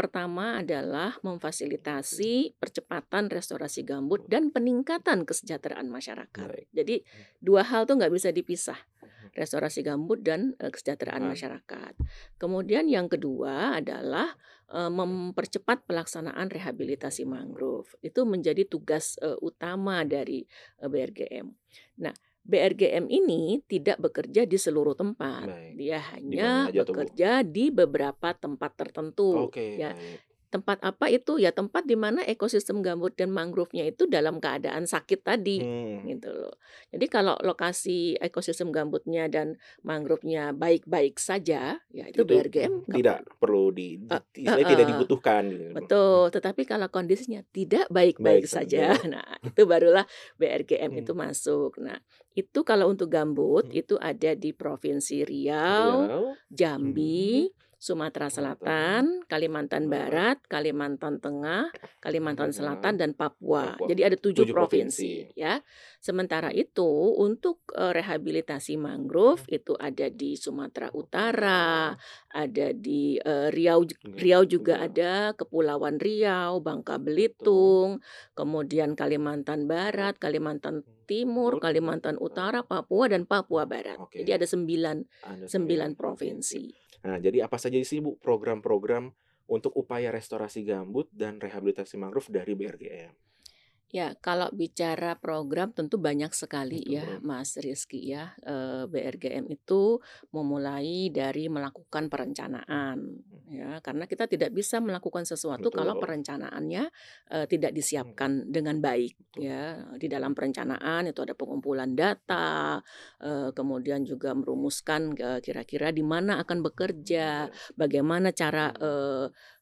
Pertama 0.00 0.64
adalah 0.64 1.20
memfasilitasi 1.20 2.56
percepatan 2.56 3.28
restorasi 3.28 3.84
gambut 3.84 4.24
dan 4.32 4.48
peningkatan 4.48 5.28
kesejahteraan 5.28 5.92
masyarakat. 5.92 6.48
Baik. 6.48 6.66
Jadi 6.72 7.04
Hmm. 7.04 7.28
2 7.44 7.62
hal 7.68 7.84
tuh 7.84 8.00
nggak 8.00 8.08
bisa 8.16 8.32
dipisah, 8.32 8.80
Mhm. 9.04 9.36
restorasi 9.36 9.84
gambut 9.84 10.24
dan, 10.24 10.56
eee, 10.56 10.72
kesejahteraan 10.72 11.20
Ah. 11.20 11.30
masyarakat. 11.36 11.94
Kemudian 12.40 12.88
yang 12.88 13.12
kedua 13.12 13.76
adalah, 13.76 14.32
eee, 14.72 14.88
mempercepat 14.88 15.84
pelaksanaan 15.84 16.48
rehabilitasi 16.48 17.28
mangrove. 17.28 17.92
Itu 18.00 18.24
menjadi 18.24 18.64
tugas, 18.64 19.20
eee, 19.20 19.36
utama 19.44 20.00
dari, 20.08 20.48
BRGM. 20.80 21.52
Nah, 22.00 22.16
BRGM 22.40 23.06
ini 23.06 23.60
tidak 23.68 24.00
bekerja 24.00 24.48
di 24.48 24.56
seluruh 24.56 24.96
tempat. 24.96 25.46
Baik. 25.46 25.72
Dia 25.76 25.98
hanya 26.16 26.70
bekerja 26.72 27.44
di 27.44 27.68
beberapa 27.68 28.32
tempat 28.32 28.74
tertentu 28.74 29.50
Oke, 29.50 29.76
ya. 29.76 29.92
baik. 29.92 30.29
Tempat 30.50 30.82
apa 30.82 31.06
itu? 31.06 31.38
Ya 31.38 31.54
tempat 31.54 31.86
di 31.86 31.94
mana 31.94 32.26
ekosistem 32.26 32.82
gambut 32.82 33.14
dan 33.14 33.30
mangrove-nya 33.30 33.86
itu 33.86 34.10
dalam 34.10 34.42
keadaan 34.42 34.82
sakit 34.82 35.22
tadi, 35.22 35.62
Hmm. 35.62 36.02
gitu 36.04 36.26
loh. 36.26 36.58
Jadi 36.90 37.06
kalau 37.06 37.38
lokasi 37.38 38.18
ekosistem 38.18 38.74
gambutnya 38.74 39.30
dan 39.30 39.54
mangrove-nya 39.80 40.50
baik-baik 40.50 41.22
saja, 41.22 41.78
ya 41.88 42.04
itu 42.10 42.26
Itu 42.26 42.26
BRGM 42.26 42.90
tidak 42.90 43.22
perlu. 43.22 43.38
perlu 43.38 43.64
di 43.70 43.86
E 44.10 44.18
istilahnya 44.42 44.66
tidak 44.68 44.86
dibutuhkan 44.90 45.42
gitu. 45.46 45.62
Hmm. 45.62 45.76
Betul, 45.78 46.22
tetapi 46.34 46.62
kalau 46.66 46.88
kondisinya 46.90 47.46
tidak 47.50 47.86
Baik 47.86 48.18
baik-baik 48.18 48.44
saja, 48.50 48.90
saja. 48.90 49.06
nah 49.14 49.30
itu 49.40 49.62
barulah 49.64 50.02
BRGM 50.34 50.90
itu 50.98 51.14
Hmm. 51.14 51.22
masuk. 51.30 51.78
Nah, 51.78 52.02
itu 52.32 52.66
kalau 52.66 52.90
untuk 52.90 53.06
gambut 53.06 53.70
Hmm. 53.70 53.78
itu 53.78 53.94
ada 54.02 54.34
di 54.34 54.50
Provinsi 54.50 55.22
Riau, 55.22 56.10
Riau, 56.10 56.24
Jambi, 56.50 57.46
mhm, 57.46 57.69
Sumatera 57.80 58.28
Selatan, 58.28 59.24
Kalimantan 59.24 59.88
Barat, 59.88 60.36
Kalimantan 60.52 61.16
Tengah, 61.16 61.72
Kalimantan 62.04 62.52
Selatan, 62.52 63.00
dan 63.00 63.16
Papua. 63.16 63.72
Papua. 63.72 63.88
Jadi 63.88 64.04
ada 64.04 64.20
7 64.20 64.44
7 64.44 64.52
provinsi 64.52 65.08
provinsi. 65.32 65.32
ya. 65.32 65.64
Sementara 65.96 66.52
itu 66.52 67.16
untuk, 67.16 67.64
eee, 67.72 67.96
rehabilitasi 67.96 68.76
mangrove 68.76 69.48
itu 69.48 69.72
ada 69.80 70.12
di 70.12 70.36
Sumatera 70.36 70.92
Utara, 70.92 71.96
ada 72.28 72.66
di, 72.76 73.16
eee, 73.16 73.48
Riau 73.48 73.88
Riau 74.04 74.44
juga 74.44 74.84
ada, 74.84 75.32
Kepulauan 75.32 75.96
Riau, 75.96 76.60
Bangka. 76.60 77.00
Belitung, 77.00 78.04
kemudian 78.36 78.92
Kalimantan 78.92 79.64
Barat, 79.64 80.20
Kalimantan 80.20 80.84
Timur, 81.08 81.56
Kalimantan 81.56 82.20
Utara, 82.20 82.60
Papua, 82.60 83.08
dan 83.08 83.24
Papua 83.24 83.64
Barat. 83.64 83.96
oke. 83.96 84.20
Jadi 84.20 84.36
ada 84.36 84.44
9 84.44 85.08
Ada 85.24 85.48
9 85.48 85.96
9 85.96 85.96
provinsi. 85.96 86.89
Nah, 87.00 87.16
jadi 87.16 87.48
apa 87.48 87.56
saja 87.56 87.80
sih, 87.80 88.04
Bu, 88.04 88.20
program-program 88.20 89.12
untuk 89.50 89.72
upaya 89.74 90.12
restorasi 90.12 90.62
gambut 90.62 91.08
dan 91.10 91.40
rehabilitasi 91.40 91.96
mangrove 91.96 92.28
dari 92.28 92.52
BRGM? 92.52 93.29
Ya, 93.90 94.14
kalau 94.22 94.46
bicara 94.54 95.18
program 95.18 95.74
tentu 95.74 95.98
banyak 95.98 96.30
sekali 96.30 96.78
Betul, 96.78 96.94
ya. 96.94 97.18
Mas 97.26 97.58
Rizky 97.58 97.98
ya. 98.14 98.38
Eee, 98.46 98.86
BRGM 98.86 99.50
itu 99.50 99.98
memulai 100.30 101.10
dari 101.10 101.50
melakukan 101.50 102.06
perencanaan 102.06 103.18
Hmm. 103.26 103.50
ya, 103.50 103.82
karena 103.82 104.06
kita 104.06 104.30
tidak 104.30 104.54
bisa 104.54 104.78
melakukan 104.78 105.26
sesuatu 105.26 105.74
kalau 105.74 105.98
Betul. 105.98 106.06
perencanaannya, 106.06 106.84
eee, 107.34 107.46
tidak 107.50 107.74
Hmm. 107.74 107.78
disiapkan 107.82 108.30
dengan 108.46 108.78
baik 108.78 109.18
Betul. 109.18 109.42
ya. 109.42 109.82
Di 109.98 110.06
dalam 110.06 110.38
perencanaan 110.38 111.10
itu 111.10 111.18
ada 111.26 111.34
pengumpulan 111.34 111.90
data, 111.98 112.78
eee, 113.18 113.50
kemudian 113.58 114.06
juga 114.06 114.38
merumuskan, 114.38 115.18
kira-kira 115.42 115.90
di 115.90 116.06
mana 116.06 116.38
akan 116.46 116.62
bekerja, 116.62 117.50
bagaimana 117.74 118.30
cara, 118.30 118.70
Hmm. 118.70 118.86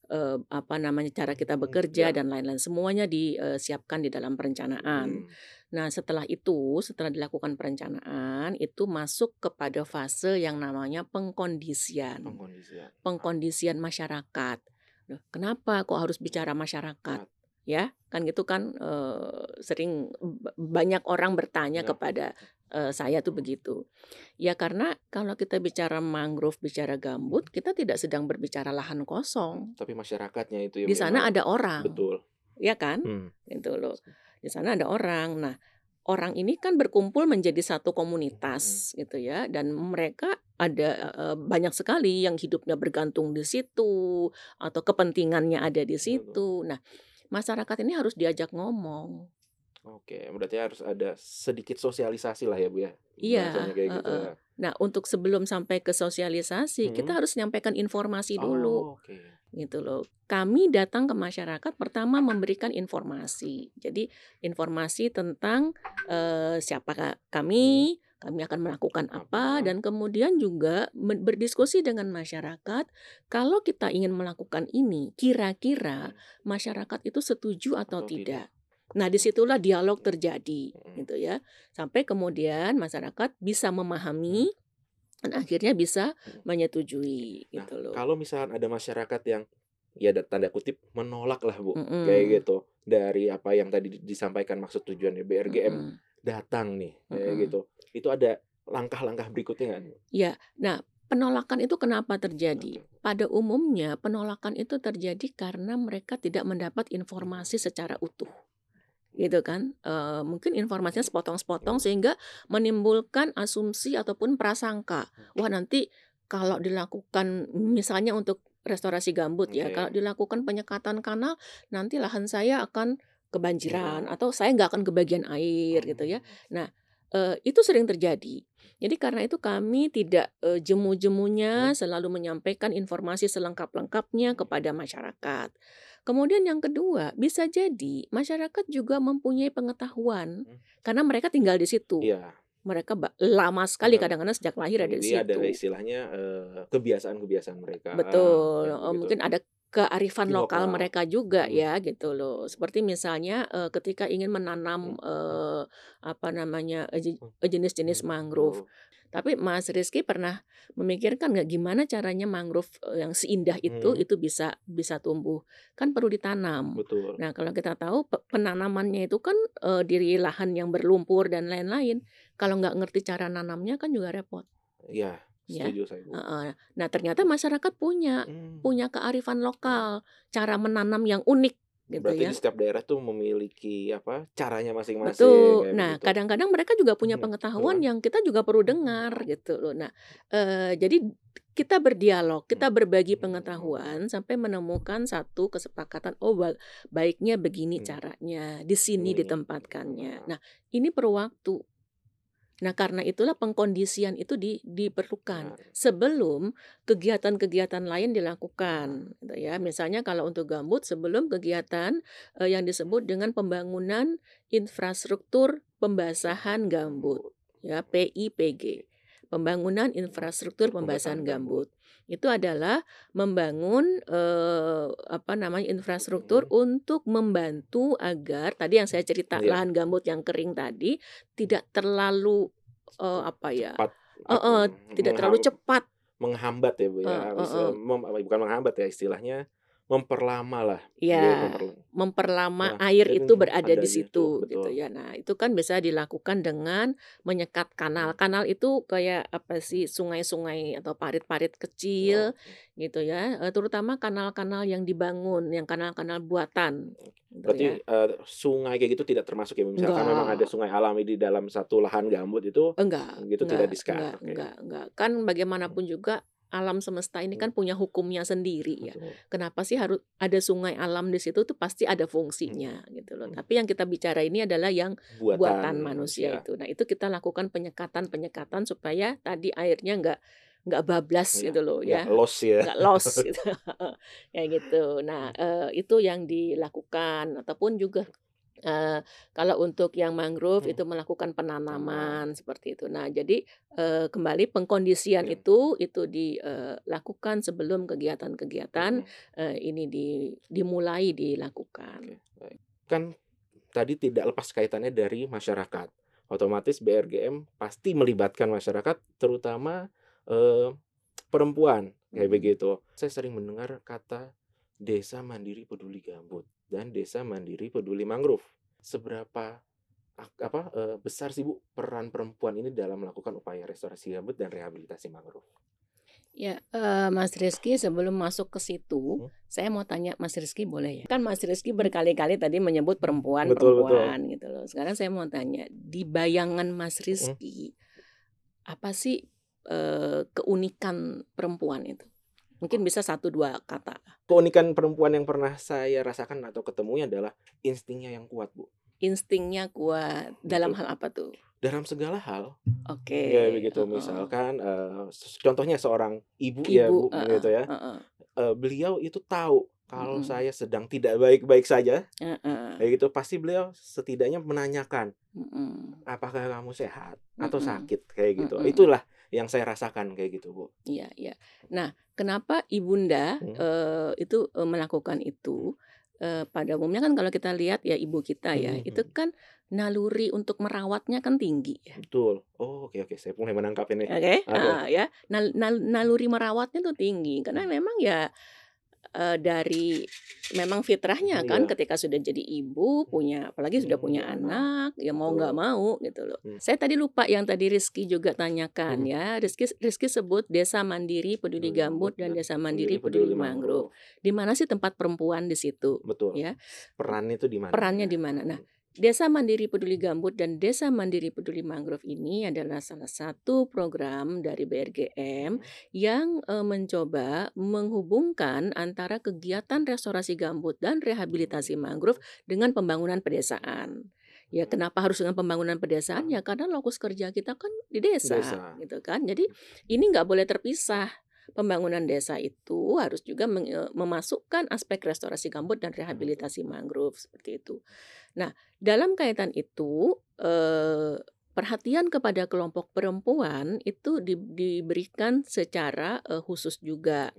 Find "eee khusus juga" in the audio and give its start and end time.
446.28-447.34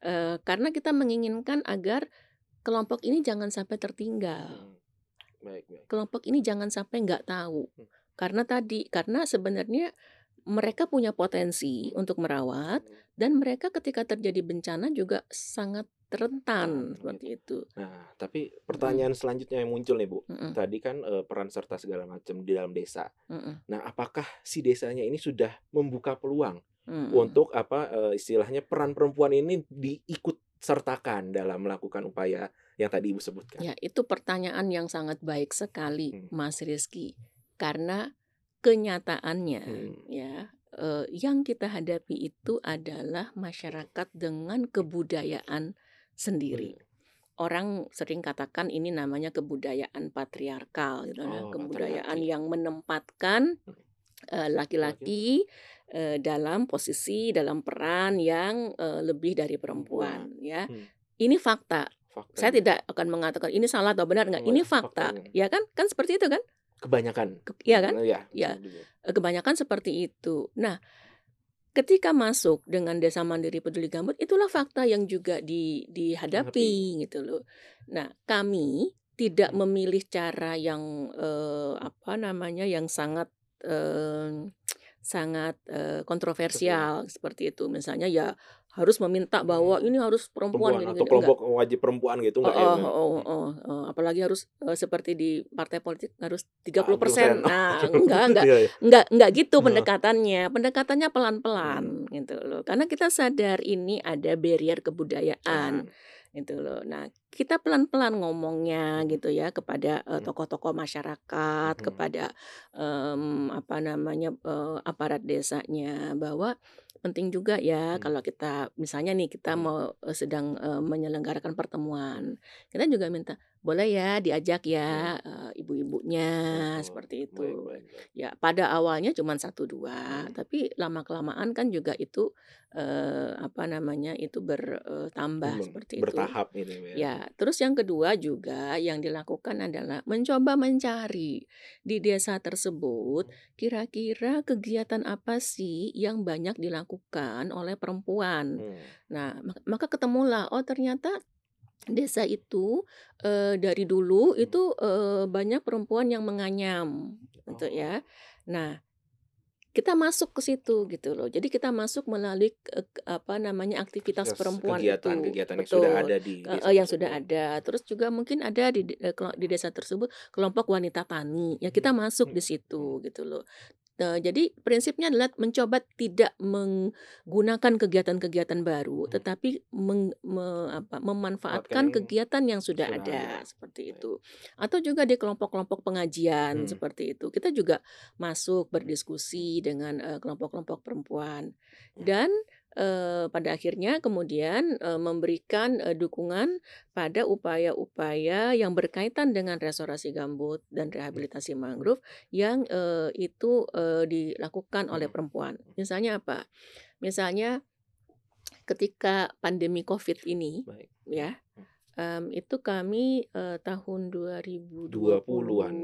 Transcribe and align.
Eee, 0.00 0.40
karena 0.46 0.72
kita 0.72 0.96
menginginkan 0.96 1.60
agar 1.68 2.08
kelompok 2.64 3.04
ini 3.04 3.20
jangan 3.20 3.52
sampai 3.52 3.76
tertinggal. 3.76 4.72
Hmm. 4.72 4.76
Baik 5.44 5.64
baik. 5.68 5.84
Kelompok 5.88 6.22
ini 6.28 6.40
jangan 6.40 6.72
sampai 6.72 7.04
nggak 7.04 7.28
tahu. 7.28 7.68
Hmm. 7.76 7.88
Karena 8.18 8.42
tadi, 8.42 8.88
karena 8.90 9.22
sebenarnya 9.28 9.94
mereka 10.48 10.88
punya 10.88 11.12
potensi 11.12 11.92
untuk 11.92 12.18
merawat 12.24 12.80
Hmm. 12.82 12.96
dan 13.20 13.30
mereka 13.36 13.68
ketika 13.68 14.08
terjadi 14.08 14.40
bencana 14.40 14.88
juga 14.90 15.22
sangat 15.28 15.84
Rentan, 16.08 16.88
rentan, 16.88 16.96
seperti 16.96 17.26
itu. 17.36 17.58
Nah, 17.76 18.08
tapi 18.16 18.48
Mhm. 18.48 18.64
pertanyaan 18.64 19.12
selanjutnya 19.12 19.60
yang 19.60 19.68
muncul 19.68 20.00
nih, 20.00 20.08
Bu. 20.08 20.24
Mhm. 20.24 20.56
Tadi 20.56 20.76
kan, 20.80 20.96
eee, 21.04 21.22
peran 21.28 21.52
serta 21.52 21.76
segala 21.76 22.08
macam 22.08 22.40
di 22.40 22.56
dalam 22.56 22.72
desa. 22.72 23.12
Mhm. 23.28 23.68
Nah, 23.68 23.80
apakah 23.84 24.24
si 24.40 24.64
desanya 24.64 25.04
ini 25.04 25.20
sudah 25.20 25.52
membuka 25.76 26.16
peluang 26.16 26.64
Mhm. 26.88 27.12
untuk 27.12 27.52
apa, 27.52 27.92
eee, 27.92 28.12
istilahnya 28.16 28.64
peran 28.64 28.96
perempuan 28.96 29.36
ini 29.36 29.60
diikut 29.68 30.40
sertakan 30.58 31.30
dalam 31.30 31.60
melakukan 31.60 32.02
upaya 32.08 32.48
yang 32.80 32.88
tadi 32.88 33.12
Ibu 33.12 33.20
sebutkan? 33.20 33.60
Ya, 33.60 33.76
itu 33.78 34.00
pertanyaan 34.02 34.66
yang 34.72 34.88
sangat 34.88 35.20
baik 35.20 35.52
sekali, 35.52 36.16
Hmm. 36.16 36.32
Mas 36.32 36.64
Rizky. 36.64 37.14
Karena 37.60 38.10
kenyataannya 38.64 39.62
Hmm. 39.64 39.94
ya, 40.10 40.50
eee, 40.78 41.04
yang 41.14 41.42
kita 41.46 41.68
hadapi 41.70 42.14
itu 42.32 42.58
adalah 42.64 43.30
masyarakat 43.38 44.08
dengan 44.14 44.66
kebudayaan 44.68 45.74
sendiri. 46.18 46.74
Hmm. 46.74 46.82
Orang 47.38 47.86
sering 47.94 48.20
katakan 48.22 48.68
ini 48.72 48.90
namanya 48.90 49.30
kebudayaan 49.30 50.10
patriarkal 50.10 51.06
gitu 51.10 51.22
ya, 51.30 51.42
Oh, 51.42 51.50
kebudayaan 51.50 52.18
patriarki. 52.18 52.26
yang 52.26 52.44
menempatkan, 52.50 53.58
Hmm. 53.66 53.74
eee, 54.32 54.48
laki-laki, 54.52 55.46
eee, 55.94 56.18
dalam 56.22 56.66
posisi, 56.70 57.30
dalam 57.34 57.62
peran 57.66 58.18
yang, 58.22 58.72
eee, 58.76 59.00
lebih 59.06 59.38
dari 59.38 59.56
perempuan 59.60 60.34
ya. 60.42 60.66
Hmm. 60.68 60.90
Ini 61.20 61.36
fakta. 61.40 61.86
Saya 62.36 62.52
Faktanya. 62.52 62.52
tidak 62.54 62.78
akan 62.90 63.06
mengatakan 63.10 63.50
ini 63.52 63.66
salah 63.70 63.92
atau 63.96 64.06
benar 64.08 64.26
enggak, 64.30 64.44
ini 64.46 64.62
Enggak, 64.62 64.66
fakta, 64.66 65.12
faktanya. 65.14 65.30
ya 65.34 65.46
kan? 65.52 65.62
Kan 65.76 65.86
seperti 65.90 66.18
itu 66.22 66.28
kan? 66.30 66.42
Kebanyakan. 66.78 67.42
Ke 67.42 67.52
iya 67.66 67.78
kan? 67.82 67.94
Iya, 67.98 68.20
Ya, 68.30 68.50
kebanyakan 69.02 69.54
seperti 69.58 70.06
itu. 70.10 70.52
Nah, 70.54 70.78
ketika 71.74 72.10
masuk 72.10 72.62
dengan 72.66 72.98
Desa 72.98 73.22
Mandiri 73.22 73.62
Peduli 73.62 73.86
Gambut, 73.90 74.18
itulah 74.18 74.50
fakta 74.50 74.84
yang 74.86 75.06
juga 75.06 75.38
di 75.42 75.86
Dihadapi. 75.90 77.02
gitu 77.06 77.22
loh. 77.22 77.42
Nah, 77.90 78.10
kami 78.26 78.94
tidak 79.18 79.50
Hmm. 79.50 79.66
memilih 79.66 80.02
cara 80.06 80.54
yang, 80.54 81.10
eee, 81.14 81.72
apa 81.82 82.12
namanya, 82.14 82.62
yang 82.66 82.86
sangat, 82.86 83.26
eee, 83.66 84.50
sangat, 85.08 85.54
eee, 85.72 86.04
Kontroversial. 86.06 86.88
kontroversial 86.90 87.08
seperti 87.14 87.42
itu. 87.52 87.64
Misalnya 87.72 88.08
ya 88.12 88.26
harus 88.76 88.96
meminta 89.04 89.40
bahwa 89.42 89.80
Hmm. 89.80 89.86
ini 89.88 89.96
harus 89.98 90.28
perempuan 90.30 90.76
Perempuan 90.76 90.84
gini 90.88 90.92
atau 90.92 91.04
gini, 91.04 91.16
enggak. 91.18 91.34
kelompok 91.34 91.36
wajib 91.58 91.78
perempuan 91.82 92.18
gitu 92.24 92.38
enggak 92.44 92.56
ya, 92.60 92.66
Heeh 92.66 92.76
Bu? 92.76 92.84
heeh 92.84 93.10
Hmm. 93.18 93.26
heeh 93.26 93.48
heeh, 93.66 93.82
apalagi 93.90 94.20
harus, 94.22 94.46
eee, 94.62 94.76
seperti 94.78 95.10
di 95.18 95.42
partai 95.58 95.82
politik 95.82 96.14
harus 96.22 96.46
Ah, 96.76 96.94
30%. 96.94 97.34
30%. 97.34 97.42
Nah, 97.42 97.90
enggak 97.98 98.22
enggak 98.30 98.46
Iya 98.46 98.54
iya. 98.62 98.70
enggak 98.78 99.04
enggak 99.10 99.30
gitu 99.34 99.56
pendekatannya. 99.66 100.40
Pendekatannya 100.54 101.08
pelan-pelan 101.10 101.84
Hmm. 101.84 102.06
gitu 102.14 102.34
loh. 102.46 102.62
Karena 102.62 102.86
kita 102.86 103.10
sadar 103.10 103.58
ini 103.66 103.98
ada 103.98 104.38
barrier 104.38 104.78
kebudayaan 104.86 105.72
Nah. 105.82 105.88
Gitu 106.36 106.60
loh. 106.60 106.84
Nah, 106.84 107.08
kita 107.32 107.56
pelan-pelan 107.62 108.20
ngomongnya 108.20 109.00
Hmm. 109.00 109.08
gitu 109.08 109.28
ya 109.32 109.48
kepada, 109.54 110.04
Hmm. 110.10 110.18
tokoh-tokoh 110.24 110.72
masyarakat, 110.76 111.74
Mhm. 111.76 111.82
kepada, 111.82 112.32
mmm, 112.76 113.48
apa 113.52 113.76
namanya, 113.80 114.30
eee, 114.36 114.76
aparat 114.84 115.24
desanya 115.24 116.12
bahwa 116.18 116.56
penting 117.00 117.30
juga 117.30 117.56
ya 117.62 117.94
Hmm. 117.94 118.02
kalau 118.02 118.20
kita 118.20 118.74
misalnya 118.76 119.14
nih 119.16 119.30
kita 119.30 119.54
Hmm. 119.54 119.60
mau, 119.60 119.94
sedang, 120.12 120.58
eee, 120.60 120.80
menyelenggarakan 120.84 121.54
pertemuan, 121.56 122.36
kita 122.72 122.84
juga 122.90 123.08
minta, 123.08 123.34
"Boleh 123.68 123.88
ya 123.92 124.10
diajak 124.24 124.64
Hmm. 124.64 124.72
ya, 124.72 125.20
eee, 125.20 125.50
ibu-ibunya," 125.60 126.24
Betul. 126.80 126.84
seperti 126.88 127.16
itu. 127.28 127.42
baik 127.44 127.84
baik. 127.92 128.08
Ya 128.16 128.28
pada 128.40 128.64
awalnya 128.72 129.10
cuman 129.12 129.36
1, 129.36 129.68
2, 129.68 129.92
Hmm. 129.92 130.32
tapi 130.32 130.72
lama-kelamaan 130.80 131.52
kan 131.52 131.68
juga 131.68 131.92
itu, 132.00 132.32
eee, 132.74 133.36
apa 133.36 133.62
namanya, 133.68 134.16
itu 134.16 134.40
ber 134.40 134.80
eee, 134.88 135.08
tambah 135.12 135.60
Mmm, 135.60 135.66
seperti 135.68 135.94
itu. 136.00 136.04
bertahap 136.08 136.46
gitu 136.56 136.72
ya. 136.72 136.94
Ya, 136.96 137.14
terus 137.38 137.60
yang 137.62 137.74
kedua 137.78 138.16
juga 138.18 138.76
yang 138.80 138.98
dilakukan 139.04 139.60
adalah 139.62 140.00
mencoba 140.08 140.56
mencari 140.58 141.44
di 141.84 141.96
desa 142.02 142.40
tersebut 142.42 143.28
kira-kira 143.60 144.40
kegiatan 144.42 145.04
apa 145.06 145.38
sih 145.42 145.92
yang 145.94 146.24
banyak 146.24 146.56
dilakukan 146.58 147.52
oleh 147.54 147.76
perempuan. 147.78 148.64
Hmm. 148.64 148.88
Nah, 149.12 149.38
mak 149.44 149.60
maka 149.68 149.86
ketemulah, 149.92 150.48
oh 150.54 150.64
ternyata 150.64 151.20
desa 151.86 152.26
itu, 152.26 152.82
eee, 153.22 153.54
dari 153.62 153.84
dulu 153.86 154.34
Hmm. 154.36 154.38
itu, 154.38 154.74
eee, 154.82 155.30
banyak 155.30 155.62
perempuan 155.62 156.10
yang 156.10 156.26
menganyam 156.26 157.14
gitu 157.46 157.66
Oh. 157.66 157.68
ya. 157.70 158.02
Nah, 158.50 158.82
kita 159.76 159.94
masuk 159.94 160.34
ke 160.36 160.42
situ 160.44 160.88
gitu 160.90 161.14
loh. 161.14 161.28
Jadi 161.30 161.48
kita 161.52 161.70
masuk 161.70 162.08
melalui 162.10 162.52
ke 162.64 162.82
apa 163.06 163.38
namanya, 163.38 163.80
aktivitas 163.84 164.34
perempuan 164.34 164.82
itu. 164.90 165.08
kegiatan-kegiatan 165.08 165.56
yang 165.60 165.70
sudah 165.74 165.92
Betul, 165.94 166.04
ada 166.04 166.16
di 166.26 166.34
desa 166.52 166.72
yang 166.74 166.86
sudah 166.90 167.10
tersebut. 167.10 167.20
ada. 167.22 167.58
Terus 167.62 167.82
juga 167.86 168.10
mungkin 168.14 168.42
ada 168.46 168.70
di 168.74 168.84
kelo 169.14 169.32
di 169.38 169.46
desa 169.50 169.70
tersebut 169.74 170.10
kelompok 170.34 170.66
wanita 170.72 171.04
tani, 171.06 171.58
ya 171.62 171.70
kita 171.74 171.90
masuk 171.94 172.30
Mhm, 172.30 172.36
di 172.36 172.42
situ 172.44 173.00
gitu 173.06 173.22
loh. 173.28 173.42
Eee, 173.98 174.22
jadi 174.22 174.54
prinsipnya 174.62 175.10
adalah 175.10 175.26
mencoba 175.42 175.82
tidak 175.98 176.30
menggunakan 176.38 177.72
kegiatan-kegiatan 177.82 178.62
baru, 178.62 179.10
Mhm. 179.10 179.10
tetapi 179.10 179.66
meng 179.74 180.14
me 180.22 180.70
apa, 180.70 181.02
Manfaatkan 181.42 181.82
memanfaatkan 181.82 181.90
yang 181.90 182.06
kegiatan 182.06 182.42
yang 182.46 182.62
sudah 182.62 182.86
sudah 182.86 182.94
ada, 182.94 183.42
ada. 183.42 183.42
seperti 183.42 183.90
Baik. 183.90 183.98
itu. 183.98 184.22
Atau 184.54 184.78
juga 184.86 185.02
di 185.02 185.18
kelompok-kelompok 185.18 185.82
pengajian 185.82 186.62
Hmm. 186.62 186.70
seperti 186.70 187.18
itu. 187.18 187.26
Kita 187.34 187.50
juga 187.50 187.82
masuk 188.22 188.70
berdiskusi 188.70 189.58
dengan, 189.66 189.98
eee, 189.98 190.18
kelompok-kelompok 190.22 190.78
perempuan. 190.86 191.58
Ya. 191.96 192.04
Dan, 192.06 192.30
eee, 192.76 193.30
pada 193.32 193.54
akhirnya 193.56 194.00
kemudian, 194.04 194.76
eee, 194.82 194.98
memberikan, 195.00 195.80
eee, 195.80 195.96
dukungan 195.96 196.60
pada 196.92 197.24
upaya-upaya 197.24 198.52
yang 198.58 198.74
berkaitan 198.76 199.32
dengan 199.32 199.56
restorasi 199.62 200.12
gambut 200.12 200.60
dan 200.74 200.90
rehabilitasi 200.92 201.54
mangrove 201.56 202.02
yang, 202.34 202.66
itu, 203.16 203.64
dilakukan 204.08 204.90
oleh 204.92 205.06
Mhm. 205.06 205.12
perempuan. 205.12 205.56
Misalnya 205.78 206.18
apa? 206.20 206.44
Misalnya 207.04 207.62
ketika 208.68 209.32
pandemi 209.40 209.80
Covid 209.86 210.20
ini 210.28 210.66
Baik. 210.66 210.90
ya, 211.08 211.40
Hmm. 211.56 211.68
mmm, 211.98 212.32
itu 212.34 212.56
kami, 212.62 213.28
eee, 213.32 213.58
tahun 213.64 214.10
2020 214.14 215.16
20-an 215.26 215.76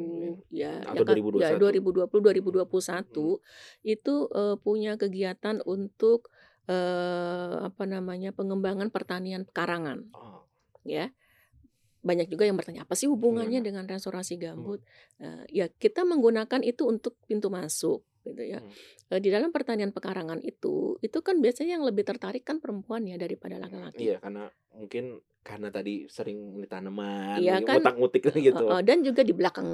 ya 0.50 0.74
ya 0.86 0.92
atau 0.92 1.02
ya 1.34 1.54
2021? 1.54 1.60
2020, 1.60 2.22
Mhm. 3.08 3.34
2021 3.40 3.40
itu, 3.86 4.28
eee, 4.34 4.56
punya 4.62 4.96
kegiatan 5.00 5.60
untuk, 5.66 6.30
eee, 6.70 7.54
apa 7.70 7.84
namanya, 7.88 8.30
pengembangan 8.36 8.88
pertanian 8.94 9.44
pekarangan, 9.48 10.10
Oh. 10.14 10.48
ya. 10.86 11.10
Banyak 12.04 12.28
juga 12.32 12.44
yang 12.48 12.56
bertanya, 12.60 12.84
"Apa 12.86 12.94
sih 12.98 13.08
hubungannya 13.10 13.60
Gimana? 13.60 13.64
dengan 13.64 13.84
restorasi 13.88 14.36
Hmm. 14.54 14.74
gambut?" 14.74 14.80
Eee, 15.22 15.44
ya 15.64 15.66
kita 15.72 16.04
menggunakan 16.08 16.60
itu 16.66 16.84
untuk 16.88 17.16
pintu 17.28 17.48
masuk 17.52 18.04
gitu 18.28 18.42
ya. 18.44 18.60
Hmm. 18.60 18.74
Eee, 19.12 19.20
di 19.24 19.30
dalam 19.32 19.50
pertanian 19.56 19.90
pekarangan 19.96 20.40
itu, 20.44 20.98
itu 21.04 21.18
kan 21.24 21.40
biasanya 21.44 21.80
yang 21.80 21.86
lebih 21.88 22.04
tertarik 22.08 22.44
kan 22.46 22.60
perempuan 22.64 23.04
ya 23.08 23.16
daripada 23.20 23.56
laki-laki. 23.60 24.12
Iya, 24.12 24.18
karena 24.22 24.50
mungkin 24.78 25.04
karena 25.46 25.68
tadi 25.76 25.90
sering 26.16 26.38
beli 26.56 26.66
tanaman, 26.72 27.40
Iya 27.40 27.52
gitu, 27.52 27.64
kan, 27.68 27.82
ngutak-ngutik 27.82 28.22
gitu. 28.48 28.64
heeh, 28.68 28.80
dan 28.88 28.98
juga 29.06 29.22
di 29.28 29.34
belakang, 29.38 29.70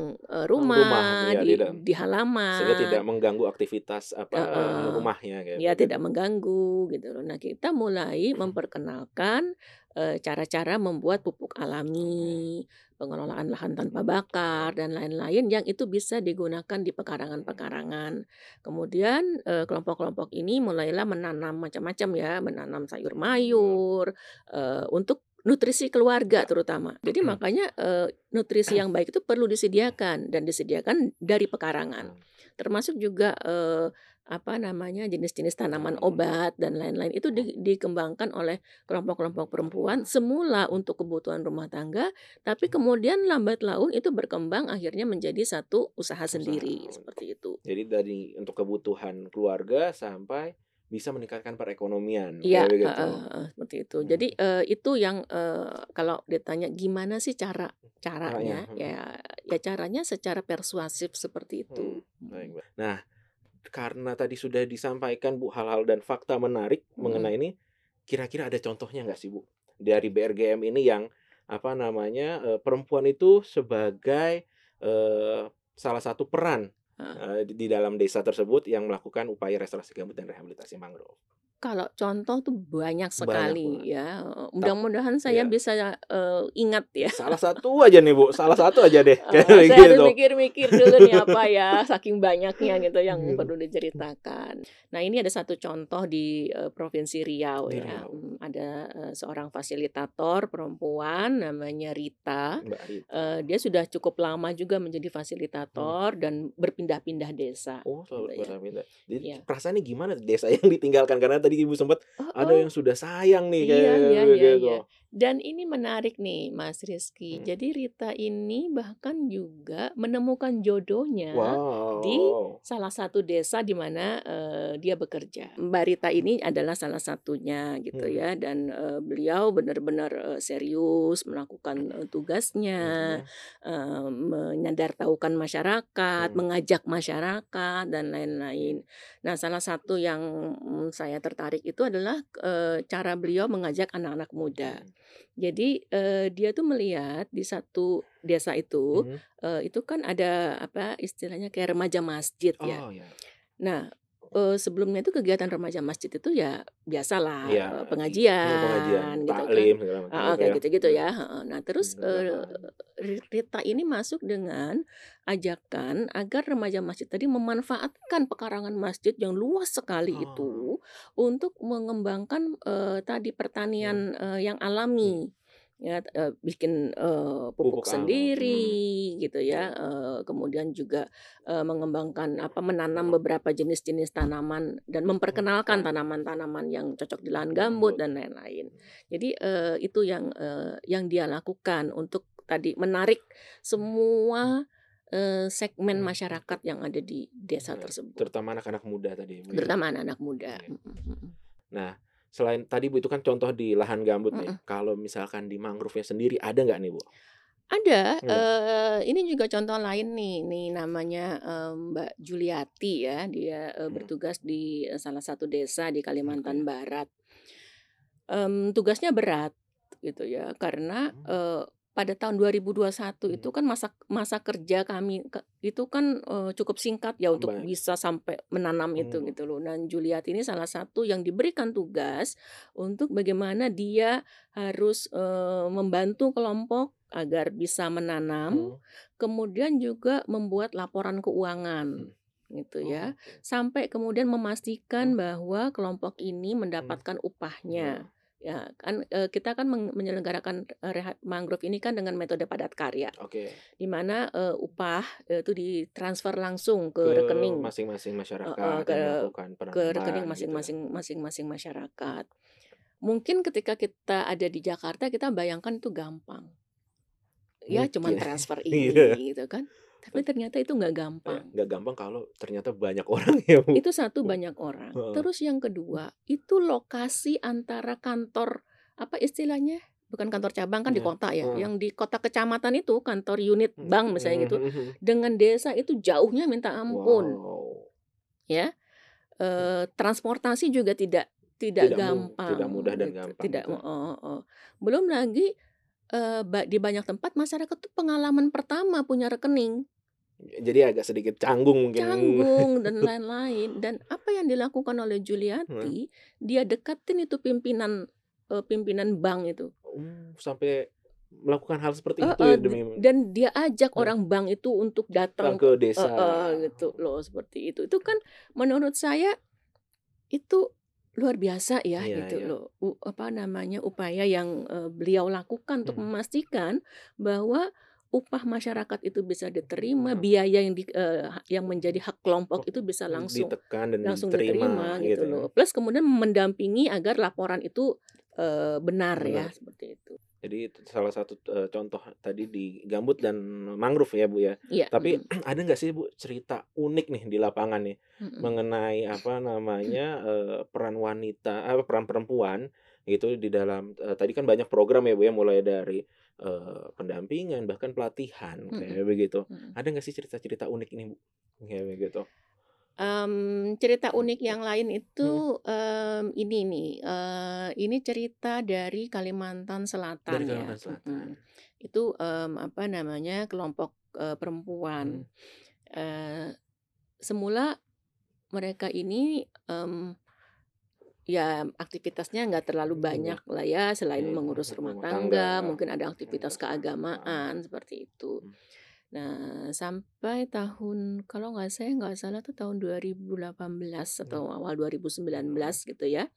Mmm, 0.59 0.71
rumah, 0.79 0.79
rumah, 0.79 1.05
iya 1.25 1.41
di 1.43 1.51
tidak 1.51 1.71
di 1.87 1.93
sehingga 2.55 2.75
tidak 2.83 3.01
halaman. 3.01 3.09
mengganggu 3.09 3.45
aktivitas 3.53 4.05
apa, 4.23 4.41
eee, 4.57 4.87
Heeh, 4.87 4.95
rumahnya 4.95 5.39
kayak 5.47 5.63
ya 5.65 5.73
begitu. 5.73 5.81
tidak 5.81 5.99
mengganggu 5.99 6.87
gitu 6.95 7.11
loh. 7.11 7.23
Nah 7.27 7.35
kita 7.43 7.75
mulai 7.75 8.31
memperkenalkan, 8.39 9.59
eee, 9.99 10.23
cara-cara 10.23 10.79
membuat 10.79 11.27
pupuk 11.27 11.59
alami, 11.59 12.63
pengelolaan 12.95 13.51
lahan 13.51 13.75
tanpa 13.75 14.07
bakar, 14.07 14.71
dan 14.79 14.95
lain-lain 14.95 15.51
yang 15.51 15.65
itu 15.67 15.91
bisa 15.91 16.23
digunakan 16.23 16.79
di 16.87 16.95
pekarangan-pekarangan. 16.95 18.23
Kemudian, 18.63 19.43
eee, 19.43 19.65
kelompok-kelompok 19.67 20.31
ini 20.39 20.63
mulailah 20.63 21.03
menanam 21.11 21.59
macam-macam 21.67 22.09
ya, 22.15 22.33
menanam 22.39 22.87
sayur 22.87 23.19
mayur, 23.19 24.15
eee, 24.55 24.85
untuk 24.93 25.23
nutrisi 25.41 25.89
keluarga 25.89 26.45
terutama. 26.45 27.01
Jadi 27.01 27.25
Mhm. 27.25 27.29
makanya, 27.33 27.67
eee, 27.81 28.09
nutrisi 28.37 28.77
yang 28.77 28.93
baik 28.93 29.09
itu 29.15 29.25
perlu 29.25 29.49
disediakan 29.49 30.29
dan 30.29 30.45
disediakan 30.45 31.17
dari 31.17 31.49
pekarangan. 31.49 32.13
Hmm. 32.13 32.21
Termasuk 32.61 33.01
juga, 33.01 33.33
eee, 33.41 33.89
apa 34.31 34.61
namanya, 34.61 35.09
jenis-jenis 35.11 35.57
tanaman 35.59 35.97
Tanaman 35.97 36.05
obat 36.07 36.53
dan 36.61 36.77
lain-lain 36.79 37.11
itu 37.11 37.33
Hmm. 37.33 37.37
di 37.41 37.43
dikembangkan 37.59 38.31
oleh 38.37 38.61
kelompok-kelompok 38.87 39.49
perempuan 39.51 40.05
semula 40.07 40.69
untuk 40.71 41.01
kebutuhan 41.03 41.43
rumah 41.43 41.67
tangga, 41.73 42.13
tapi 42.47 42.69
kemudian 42.71 43.27
lambat 43.27 43.65
laun 43.65 43.91
itu 43.91 44.13
berkembang 44.15 44.69
akhirnya 44.71 45.09
menjadi 45.09 45.43
satu 45.43 45.91
usaha 45.99 46.23
Usaha 46.23 46.31
sendiri, 46.31 46.87
seperti 46.93 47.35
itu. 47.35 47.59
jadi 47.65 47.83
dari 47.87 48.21
untuk 48.41 48.55
kebutuhan 48.61 49.29
keluarga 49.29 49.93
sampai 49.93 50.55
bisa 50.95 51.11
meningkatkan 51.15 51.55
perekonomian, 51.61 52.35
Iya, 52.47 52.61
begitu. 52.73 52.83
heeh 52.85 53.13
heeh, 53.29 53.45
seperti 53.53 53.77
itu. 53.85 53.97
Hmm. 54.03 54.11
Jadi, 54.11 54.27
eee, 54.33 54.63
itu 54.73 54.91
yang, 54.97 55.17
eee, 55.29 55.85
kalau 55.97 56.25
ditanya 56.33 56.67
gimana 56.73 57.21
sih 57.21 57.37
cara 57.37 57.69
Caranya, 58.25 58.59
caranya, 58.65 58.65
ya 58.73 59.21
ya 59.45 59.57
caranya 59.61 60.01
secara 60.09 60.41
persuasif 60.41 61.13
seperti 61.21 61.55
Hmm, 61.71 62.01
itu. 62.01 62.01
baik, 62.31 62.49
Mhm. 62.49 62.57
Mbak. 62.57 62.67
Nah, 62.81 62.99
karena 63.71 64.13
tadi 64.19 64.37
sudah 64.39 64.65
disampaikan, 64.69 65.39
Bu, 65.41 65.51
hal-hal 65.55 65.85
dan 65.89 66.01
fakta 66.05 66.37
menarik 66.41 66.87
mengenai 67.01 67.35
Mhm. 67.35 67.41
ini, 67.41 67.51
kira-kira 68.09 68.49
ada 68.51 68.59
contohnya 68.63 69.07
nggak 69.07 69.21
sih, 69.21 69.31
Bu? 69.33 69.45
Dari 69.79 70.09
BRGM 70.13 70.63
ini 70.67 70.83
yang, 70.87 71.09
apa 71.51 71.73
namanya, 71.79 72.43
eee, 72.47 72.59
perempuan 72.63 73.07
itu 73.09 73.43
sebagai, 73.47 74.47
eee, 74.83 75.43
salah 75.79 76.03
satu 76.05 76.27
peran, 76.31 76.71
Eee, 77.21 77.41
di 77.49 77.53
di 77.61 77.67
dalam 77.69 77.95
desa 78.01 78.21
tersebut 78.25 78.63
yang 78.69 78.85
melakukan 78.89 79.27
upaya 79.35 79.57
restorasi 79.61 79.93
gambut 79.97 80.17
dan 80.19 80.27
rehabilitasi 80.31 80.75
mangrove. 80.81 81.19
Kalau 81.61 81.93
contoh 81.93 82.41
tuh 82.41 82.57
Banyak 82.73 83.13
banyak 83.13 83.13
sekali 83.13 83.61
banget. 83.61 83.93
ya, 83.93 84.25
Mudah-mudahan 84.57 85.21
saya 85.21 85.45
iya. 85.45 85.53
bisa, 85.53 85.77
eee, 86.09 86.43
ingat 86.57 86.89
ya. 86.97 87.13
Salah 87.13 87.37
satu 87.37 87.85
aja 87.85 88.01
nih, 88.01 88.17
Bu, 88.17 88.33
salah 88.33 88.57
satu 88.57 88.81
aja 88.81 89.05
deh, 89.05 89.19
kayak 89.29 89.45
Heeh, 89.45 89.69
saya 89.69 89.81
harus 89.85 90.01
gitu. 90.01 90.07
mikir-mikir 90.09 90.69
dulu 90.73 90.97
nih 91.05 91.15
apa 91.21 91.43
ya, 91.53 91.71
saking 91.91 92.17
banyaknya 92.17 92.81
gitu 92.81 93.01
yang 93.05 93.21
Gitu. 93.21 93.37
perlu 93.37 93.61
diceritakan. 93.61 94.65
Nah 94.97 95.01
ini 95.05 95.21
ada 95.21 95.29
satu 95.29 95.61
contoh 95.61 96.09
di, 96.09 96.49
eee, 96.49 96.73
Provinsi 96.73 97.21
Riau 97.29 97.69
ya, 97.69 98.09
mmm, 98.09 98.40
ada, 98.41 98.89
eee, 98.97 99.13
seorang 99.17 99.49
fasilitator 99.55 100.49
perempuan 100.53 101.41
namanya 101.45 101.93
Rita, 101.97 102.65
Mbak 102.65 102.83
Rita. 102.89 103.15
eee, 103.15 103.39
dia 103.49 103.59
sudah 103.61 103.85
cukup 103.89 104.15
lama 104.25 104.51
juga 104.57 104.77
menjadi 104.83 105.09
Hmm. 105.75 105.95
fasilitator 105.95 106.17
dan 106.19 106.51
berpindah-pindah 106.57 107.31
desa, 107.37 107.85
Oh, 107.85 108.05
selalu 108.05 108.29
gitu 108.29 108.45
ya. 108.45 108.51
pindah-pindah. 108.53 108.85
Jadi 109.09 109.25
Iya. 109.25 109.39
perasaannya 109.49 109.81
gimana 109.81 110.13
desa 110.13 110.53
yang 110.53 110.69
ditinggalkan? 110.69 111.17
Karena 111.17 111.41
tadi 111.41 111.65
Ibu 111.65 111.73
sempat 111.73 112.05
ada 112.37 112.53
Heeh. 112.53 112.61
yang 112.61 112.69
sudah 112.69 112.93
sayang 112.93 113.49
nih 113.49 113.65
Iya 113.65 113.73
kayak 113.73 113.97
iya 114.07 114.21
iya 114.35 114.51
begitu. 114.61 114.65
iya. 114.65 114.77
Dan 115.13 115.43
ini 115.43 115.67
menarik 115.67 116.23
nih 116.23 116.55
Mas 116.55 116.87
Rizky. 116.87 117.31
Hmm. 117.31 117.43
Jadi 117.43 117.75
Rita 117.75 118.15
ini 118.15 118.71
bahkan 118.71 119.27
juga 119.27 119.91
menemukan 119.99 120.63
jodohnya 120.63 121.59
di 121.91 122.39
Wow. 122.39 122.63
salah 122.63 122.95
satu 122.95 123.19
desa 123.27 123.67
di 123.67 123.75
mana, 123.75 124.23
eee, 124.23 124.79
dia 124.79 124.95
bekerja. 124.95 125.51
Mbak 125.59 125.83
Rita 125.91 126.09
ini 126.15 126.39
adalah 126.39 126.79
salah 126.79 127.03
satunya 127.03 127.75
gitu 127.83 128.07
Hmm. 128.07 128.21
ya 128.21 128.39
dan, 128.39 128.71
eee, 128.71 129.03
beliau 129.03 129.51
benar-benar, 129.51 130.11
eee, 130.15 130.39
serius 130.39 131.27
melakukan, 131.27 131.91
eee, 131.91 132.07
tugasnya, 132.07 132.79
Intinya 132.79 133.31
eee, 133.67 134.07
menyadartaukan 134.15 135.35
masyarakat, 135.35 136.29
Hmm. 136.29 136.39
mengajak 136.39 136.87
masyarakat, 136.87 137.83
dan 137.91 138.15
lain-lain. 138.15 138.87
Nah 139.27 139.35
salah 139.35 139.59
satu 139.59 139.99
yang, 139.99 140.23
mmm, 140.63 140.95
saya 140.95 141.19
tertarik 141.19 141.67
itu 141.67 141.83
adalah, 141.83 142.23
eee, 142.39 142.87
cara 142.87 143.19
beliau 143.19 143.51
mengajak 143.51 143.91
anak-anak 143.91 144.31
muda. 144.31 144.73
Hmm. 144.73 144.93
Jadi, 145.39 145.83
eee, 145.89 146.27
dia 146.35 146.51
tuh 146.57 146.65
melihat 146.67 147.27
di 147.33 147.43
satu 147.47 148.05
desa 148.23 148.53
itu, 148.59 149.07
Mhm. 149.07 149.23
eee, 149.45 149.71
itu 149.73 149.81
kan 149.87 150.05
ada 150.05 150.57
apa, 150.61 150.95
istilahnya 151.01 151.49
kayak 151.55 151.73
remaja 151.77 152.01
masjid 152.05 152.55
ya. 152.61 152.81
Oh, 152.81 152.91
ya. 152.91 153.17
Nah, 153.61 153.93
eee, 154.35 154.57
sebelumnya 154.61 155.01
itu 155.05 155.13
kegiatan 155.15 155.49
remaja 155.51 155.81
masjid 155.85 156.11
itu 156.13 156.31
ya 156.35 156.63
biasalah, 156.87 157.45
Iya, 157.49 157.63
eee, 157.71 157.85
iya, 158.45 158.55
pengajian 158.57 158.57
pengajian, 158.63 159.17
gitu 159.29 159.45
kan. 159.51 159.69
taklim 159.69 159.73
segala 159.81 159.99
macam 160.07 160.21
Heeh, 160.21 160.33
gitu 160.33 160.41
kayak 160.41 160.53
ya. 160.53 160.57
gitu-gitu 160.59 160.89
Hmm. 160.89 160.95
ya. 160.95 161.09
Nah 161.47 161.61
terus, 161.67 161.95
Ri 163.01 163.23
Rita 163.33 163.61
ini 163.65 163.83
masuk 163.87 164.21
dengan 164.27 164.83
ajakan 165.31 166.11
agar 166.13 166.43
remaja 166.51 166.81
masjid 166.85 167.07
tadi 167.09 167.25
memanfaatkan 167.31 168.27
pekarangan 168.29 168.75
masjid 168.77 169.15
yang 169.17 169.33
luas 169.39 169.73
sekali 169.73 170.13
Oh. 170.13 170.31
itu 170.31 170.83
untuk 171.17 171.55
mengembangkan, 171.63 172.59
eee, 172.67 172.99
tadi 173.07 173.31
Hmm. 173.79 174.11
pertanian, 174.11 174.13
eee, 174.19 174.51
yang 174.53 174.59
Hmm. 175.03 175.21
Ya, 175.81 176.05
eee, 176.13 176.37
bikin, 176.45 176.93
eee, 176.93 177.45
Pupuk 177.57 177.81
pupuk 177.81 177.85
alam. 177.89 177.89
Hmm. 177.89 178.05
sendiri 178.05 178.61
gitu 179.17 179.41
ya, 179.41 179.73
eee, 179.73 180.19
kemudian 180.29 180.77
juga, 180.77 181.09
eee, 181.49 181.65
mengembangkan 181.65 182.37
apa, 182.37 182.61
menanam 182.61 183.09
beberapa 183.09 183.49
jenis-jenis 183.49 184.13
tanaman 184.13 184.77
dan 184.85 185.09
memperkenalkan 185.09 185.81
Hmm. 185.81 185.87
tanaman-tanaman 185.89 186.69
yang 186.69 186.87
cocok 187.01 187.25
di 187.25 187.33
lahan 187.33 187.57
Gambut. 187.57 187.97
dan 187.97 188.13
lain-lain. 188.13 188.69
Jadi, 189.09 189.33
eee, 189.41 189.75
itu 189.81 190.05
yang, 190.05 190.29
eee, 190.37 190.77
yang 190.85 191.09
dia 191.09 191.25
lakukan 191.25 191.89
untuk 191.97 192.29
tadi 192.45 192.77
menarik 192.77 193.25
semua, 193.65 194.69
eee, 195.09 195.49
segmen 195.49 196.05
Hmm. 196.05 196.13
masyarakat 196.13 196.61
yang 196.61 196.85
ada 196.85 197.01
di 197.01 197.25
desa 197.33 197.73
Baik. 197.73 197.89
tersebut. 197.89 198.21
Terutama 198.21 198.53
anak-anak 198.53 198.85
muda 198.85 199.17
tadi. 199.17 199.41
Terutama 199.49 199.89
anak-anak 199.89 200.19
muda, 200.21 200.61
Iya. 200.61 200.77
Nah, 201.73 201.97
selain 202.35 202.63
tadi 202.67 202.87
Bu 202.93 202.99
itu 203.03 203.09
kan 203.13 203.21
contoh 203.27 203.51
di 203.55 203.75
lahan 203.79 204.01
gambut 204.07 204.35
nih. 204.39 204.51
Mhm. 204.51 204.61
Kalau 204.67 204.95
misalkan 204.99 205.47
di 205.51 205.57
mangrove-nya 205.61 206.07
sendiri 206.15 206.37
ada 206.41 206.61
nggak 206.67 206.81
nih, 206.83 206.93
Bu? 206.95 207.03
Ada, 207.71 208.19
Enggak? 208.23 208.51
eee, 208.51 209.07
ini 209.15 209.31
juga 209.31 209.47
contoh 209.47 209.79
lain 209.79 210.11
nih, 210.19 210.43
nih 210.43 210.67
namanya, 210.75 211.39
mmm, 211.39 211.95
Mbak 211.95 212.11
Juliati 212.19 213.07
ya, 213.07 213.31
dia, 213.31 213.71
eee, 213.79 213.87
Mhm. 213.89 214.11
bertugas 214.11 214.43
di, 214.43 214.83
salah 214.99 215.23
satu 215.23 215.47
desa 215.47 215.87
di 215.95 216.03
Kalimantan 216.03 216.59
Oke. 216.59 216.67
Barat. 216.67 217.07
Mmm, 218.29 218.77
tugasnya 218.77 219.11
berat 219.17 219.53
gitu 220.05 220.25
ya, 220.29 220.53
karena, 220.61 221.13
Mmm. 221.13 221.31
Pada 222.01 222.17
tahun 222.17 222.41
2021 222.41 223.29
itu 223.29 223.53
Mhm. 223.53 223.57
kan 223.61 223.65
masa 223.69 223.89
masa 224.09 224.41
kerja 224.41 224.89
kami 224.89 225.29
ke 225.29 225.45
itu 225.61 225.85
kan, 225.93 226.25
eee, 226.25 226.51
cukup 226.57 226.81
singkat 226.81 227.21
ya 227.21 227.29
untuk 227.37 227.53
Baik. 227.53 227.69
bisa 227.69 227.93
sampai 228.01 228.41
menanam 228.49 228.97
itu 228.97 229.21
Mmm. 229.21 229.29
gitu 229.29 229.45
loh. 229.45 229.61
Dan 229.61 229.85
Juliati 229.93 230.33
ini 230.33 230.41
salah 230.41 230.65
satu 230.65 231.05
yang 231.05 231.21
diberikan 231.21 231.77
tugas 231.77 232.41
untuk 232.73 233.13
bagaimana 233.13 233.69
dia 233.69 234.25
harus, 234.57 235.13
eee, 235.13 235.67
membantu 235.69 236.33
kelompok 236.33 236.97
agar 237.13 237.53
bisa 237.53 237.93
menanam, 237.93 238.57
Mhm. 238.57 238.81
kemudian 239.21 239.77
juga 239.77 240.25
membuat 240.25 240.73
laporan 240.73 241.21
keuangan 241.21 242.09
Mhm. 242.09 242.17
gitu 242.51 242.79
Oh, 242.83 242.89
ya. 242.89 243.05
oke. 243.13 243.33
Sampai 243.45 243.93
kemudian 243.93 244.27
memastikan 244.27 245.13
Oh. 245.13 245.21
bahwa 245.21 245.69
kelompok 245.77 246.17
ini 246.19 246.57
Mmm. 246.57 246.65
mendapatkan 246.65 247.21
upahnya. 247.21 248.09
Ya 248.41 248.73
kan, 248.81 249.05
eee, 249.13 249.29
kita 249.29 249.53
kan 249.53 249.69
menyelenggarakan, 249.69 250.65
eee, 250.65 250.93
rehab 250.97 251.17
mangrove 251.21 251.61
ini 251.69 251.77
kan 251.77 251.93
dengan 251.93 252.17
metode 252.17 252.49
padat 252.49 252.73
karya, 252.73 253.13
Oke. 253.21 253.53
di 253.77 253.85
mana, 253.85 254.33
eee, 254.33 254.57
upah, 254.57 255.05
itu 255.29 255.53
ditransfer 255.53 256.33
langsung 256.41 256.89
ke 256.89 257.05
Ke 257.05 257.21
rekening 257.21 257.61
masing-masing 257.61 258.15
masyarakat 258.17 258.57
ke 258.89 258.97
yang 258.97 259.05
melakukan 259.13 259.49
ke 259.69 259.83
rekening 259.93 260.25
gitu 260.25 260.25
ya? 260.25 260.33
masing-masing 260.33 260.79
masing-masing 260.89 261.47
masyarakat. 261.53 262.25
Mungkin 263.05 263.37
ketika 263.45 263.75
kita 263.77 264.25
ada 264.25 264.47
di 264.49 264.61
Jakarta 264.65 265.13
kita 265.13 265.29
bayangkan 265.33 265.77
itu 265.77 265.93
gampang. 265.93 266.49
Ya 267.69 267.85
cuman 267.87 268.17
Mungkin, 268.17 268.25
transfer 268.25 268.59
iya. 268.73 269.15
ini 269.15 269.31
gitu 269.37 269.45
kan, 269.47 269.69
tapi 270.05 270.21
ternyata 270.27 270.57
itu 270.63 270.73
nggak 270.79 270.95
Eh, 271.31 271.41
gampang. 271.41 271.45
nggak 271.53 271.69
gampang 271.73 271.97
kalau 272.03 272.23
ternyata 272.41 272.71
banyak 272.85 273.07
orang 273.17 273.37
ya, 273.51 273.59
Bu. 273.67 273.77
Itu 273.79 273.91
satu, 273.95 274.27
banyak 274.27 274.59
orang. 274.59 275.07
Terus 275.15 275.39
yang 275.47 275.63
kedua, 275.63 276.11
itu 276.27 276.59
lokasi 276.59 277.39
antara 277.39 277.95
kantor, 278.03 278.67
apa 278.99 279.15
istilahnya, 279.23 279.79
bukan 280.11 280.27
kantor 280.27 280.51
cabang 280.51 280.83
kan 280.83 280.91
di 280.91 280.99
Iya, 280.99 281.03
kota 281.03 281.31
ya, 281.31 281.47
yang 281.55 281.79
di 281.79 281.95
kota 281.95 282.19
kecamatan 282.19 282.75
itu, 282.83 282.99
kantor 282.99 283.39
unit 283.39 283.73
Mmm, 283.77 283.87
bank 283.91 284.11
misalnya 284.11 284.39
mhm 284.43 284.47
gitu, 284.51 284.59
mhm. 284.67 284.87
dengan 284.99 285.39
desa 285.39 285.71
itu 285.79 285.95
jauhnya 286.03 286.51
minta 286.51 286.75
ampun. 286.75 287.39
Wow. 287.39 287.89
Ya, 288.51 288.75
eee, 289.43 289.85
transportasi 289.99 290.71
juga 290.75 290.95
tidak 290.99 291.31
tidak 291.61 291.89
Tidak 291.89 292.01
mu 292.07 292.17
gampang 292.17 292.47
tidak 292.49 292.69
mudah 292.75 292.95
dan 293.01 293.11
gitu, 293.11 293.19
gampang 293.19 293.49
tidak 293.49 293.65
gitu. 293.65 293.73
heeh 293.73 294.15
heeh. 294.23 294.41
Belum 294.85 295.05
lagi, 295.11 295.55
eee, 296.15 296.41
ba 296.47 296.61
di 296.69 296.79
banyak 296.83 297.05
tempat 297.11 297.33
masyarakat 297.39 297.77
tuh 297.83 297.93
pengalaman 297.99 298.51
pertama 298.55 299.03
punya 299.09 299.27
rekening. 299.33 299.87
Jadi 300.41 300.81
agak 300.81 301.05
sedikit 301.05 301.35
canggung 301.37 301.79
mungkin. 301.85 302.05
Canggung 302.07 302.71
dan 302.87 302.97
lain-lain, 303.07 303.71
dan 303.85 303.95
apa 304.15 304.29
yang 304.37 304.47
dilakukan 304.53 304.97
oleh. 305.05 305.19
Juliati, 305.29 306.09
dia 306.49 306.63
deketin 306.65 307.19
itu 307.27 307.37
pimpinan, 307.43 307.93
eee, 308.51 308.63
pimpinan 308.71 309.09
bank 309.25 309.41
itu. 309.53 309.67
Oh, 309.85 310.35
sampai 310.39 310.91
melakukan 311.31 311.79
hal 311.81 311.93
seperti 311.97 312.21
itu 312.35 312.43
Heeh, 312.43 312.53
ya 312.53 312.57
d 312.61 312.65
demi 312.65 312.83
dan 313.01 313.33
dia 313.33 313.49
ajak 313.57 313.97
Heeh. 313.97 314.03
orang 314.03 314.29
bank 314.29 314.53
itu 314.53 314.69
untuk 314.77 315.09
Datang 315.09 315.17
datang 315.17 315.57
ke 315.61 315.69
desa. 315.83 316.11
heeh, 316.11 316.69
gitu 316.69 316.93
loh, 317.01 317.17
seperti 317.25 317.73
itu. 317.73 317.89
Itu 317.89 317.99
kan 318.05 318.17
menurut 318.53 318.93
saya, 318.99 319.33
itu 320.33 320.75
luar 321.21 321.37
biasa 321.37 321.85
ya 321.85 322.03
Iya 322.03 322.19
gitu 322.19 322.37
iya. 322.37 322.49
loh, 322.49 322.73
u 322.81 322.97
apa 323.05 323.29
namanya, 323.31 323.79
upaya 323.85 324.25
yang, 324.25 324.65
eee, 324.67 324.89
beliau 324.91 325.29
lakukan 325.29 325.85
untuk 325.87 325.97
Mhm. 325.97 326.03
memastikan 326.03 326.81
bahwa 327.21 327.71
upah 328.11 328.43
masyarakat 328.49 329.01
itu 329.07 329.21
bisa 329.23 329.53
diterima, 329.53 330.13
Mhm. 330.13 330.25
biaya 330.25 330.65
yang 330.65 330.75
di 330.79 330.83
eee, 330.89 331.29
yang 331.53 331.69
menjadi 331.71 332.01
hak 332.03 332.19
kelompok 332.25 332.61
Oh, 332.61 332.67
itu 332.67 332.81
bisa 332.83 333.07
langsung 333.13 333.55
ditekan 333.55 333.87
dan 333.95 334.03
langsung 334.07 334.33
diterima 334.33 334.69
diterima 334.73 334.99
gitu 334.99 335.07
gitu 335.07 335.23
ya? 335.23 335.31
loh. 335.31 335.53
Plus 335.53 335.71
kemudian 335.77 336.03
mendampingi 336.09 336.89
agar 336.91 337.21
laporan 337.21 337.61
itu, 337.63 338.01
eee, 338.41 338.81
benar 338.83 339.21
ya, 339.29 339.47
Benar. 339.47 339.53
seperti 339.53 339.95
itu. 340.01 340.21
Jadi 340.41 340.57
itu 340.73 340.81
salah 340.89 341.13
satu, 341.13 341.37
eee, 341.53 341.69
contoh 341.69 342.01
tadi 342.25 342.49
di 342.49 342.81
gambut 342.89 343.21
dan 343.21 343.37
mangrove 343.77 344.13
ya, 344.17 344.25
Bu, 344.25 344.39
ya. 344.41 344.55
Iya, 344.69 344.89
Tapi 344.89 345.21
mhm. 345.21 345.31
ada 345.49 345.61
nggak 345.61 345.77
sih, 345.81 345.93
Bu, 345.93 346.09
cerita 346.17 346.65
unik 346.81 347.07
nih 347.13 347.23
di 347.29 347.37
lapangan 347.37 347.81
nih, 347.85 347.97
Mhm. 348.21 348.45
mengenai 348.45 349.05
apa 349.05 349.37
namanya, 349.45 350.25
eee, 350.25 350.59
peran 350.73 350.97
wanita 350.97 351.69
apa, 351.69 351.83
peran 351.85 352.09
perempuan 352.09 352.73
gitu 353.05 353.37
di 353.37 353.49
dalam 353.53 353.93
eee, 354.01 354.17
tadi 354.17 354.33
kan 354.33 354.49
banyak 354.49 354.69
program 354.73 355.05
ya, 355.09 355.15
Bu, 355.19 355.23
ya, 355.29 355.33
mulai 355.37 355.61
dari, 355.61 356.01
eee, 356.41 356.85
pendampingan 356.97 357.69
bahkan 357.69 357.93
pelatihan 357.93 358.73
kayak 358.73 359.05
begitu. 359.05 359.45
mhm. 359.49 359.77
Ada 359.77 359.93
nggak 359.93 360.05
sih 360.05 360.17
cerita-cerita 360.17 360.73
unik 360.73 360.89
ini, 360.97 361.03
Bu? 361.13 361.17
Kayak 361.69 361.85
begitu. 361.93 362.21
Mmm, 362.99 363.79
cerita 363.79 364.11
unik 364.11 364.41
yang 364.43 364.61
lain 364.67 364.89
itu, 364.91 365.57
mmm, 365.63 366.35
ini 366.35 366.59
nih, 366.67 366.89
eee, 367.01 367.69
ini 367.87 367.97
cerita 368.03 368.61
dari 368.67 369.07
Kalimantan 369.07 369.87
Dari 370.29 370.45
Selatan 370.45 370.51
ya, 370.51 370.67
Kalimantan 370.67 370.79
Selatan. 370.81 371.29
mhm. 371.29 371.37
Itu, 371.81 372.13
mmm, 372.19 372.59
apa 372.61 372.83
namanya, 372.91 373.47
kelompok, 373.49 373.95
eee, 374.19 374.35
perempuan. 374.37 375.09
Mhm. 375.09 375.25
Eee, 375.93 376.57
semula 377.21 377.77
mereka 378.55 378.89
ini, 378.93 379.45
mmm, 379.71 380.17
ya 381.29 381.65
aktivitasnya 381.79 382.49
nggak 382.51 382.67
terlalu 382.75 382.97
banyak 382.99 383.41
lah 383.49 383.65
ya, 383.65 383.85
selain 383.97 384.27
Iya, 384.27 384.35
mengurus 384.35 384.75
rumah 384.77 384.97
tangga, 384.99 385.61
mungkin 385.65 385.89
ada 385.95 386.11
aktivitas 386.13 386.57
keagamaan. 386.61 386.61
keagamaan, 386.61 387.63
seperti 387.65 388.09
itu. 388.11 388.43
Nah, 389.11 389.75
sampai 389.75 390.47
tahun 390.47 391.27
kalau 391.27 391.59
nggak 391.59 391.67
saya 391.75 391.91
nggak 391.99 392.15
salah 392.15 392.41
tuh 392.47 392.55
tahun 392.55 392.79
2018 392.79 394.23
Mmm. 394.23 394.23
atau 394.23 394.55
awal 394.55 394.79
2019 394.79 395.83
Mhm. 395.83 395.83
gitu 395.83 396.07
ya, 396.07 396.31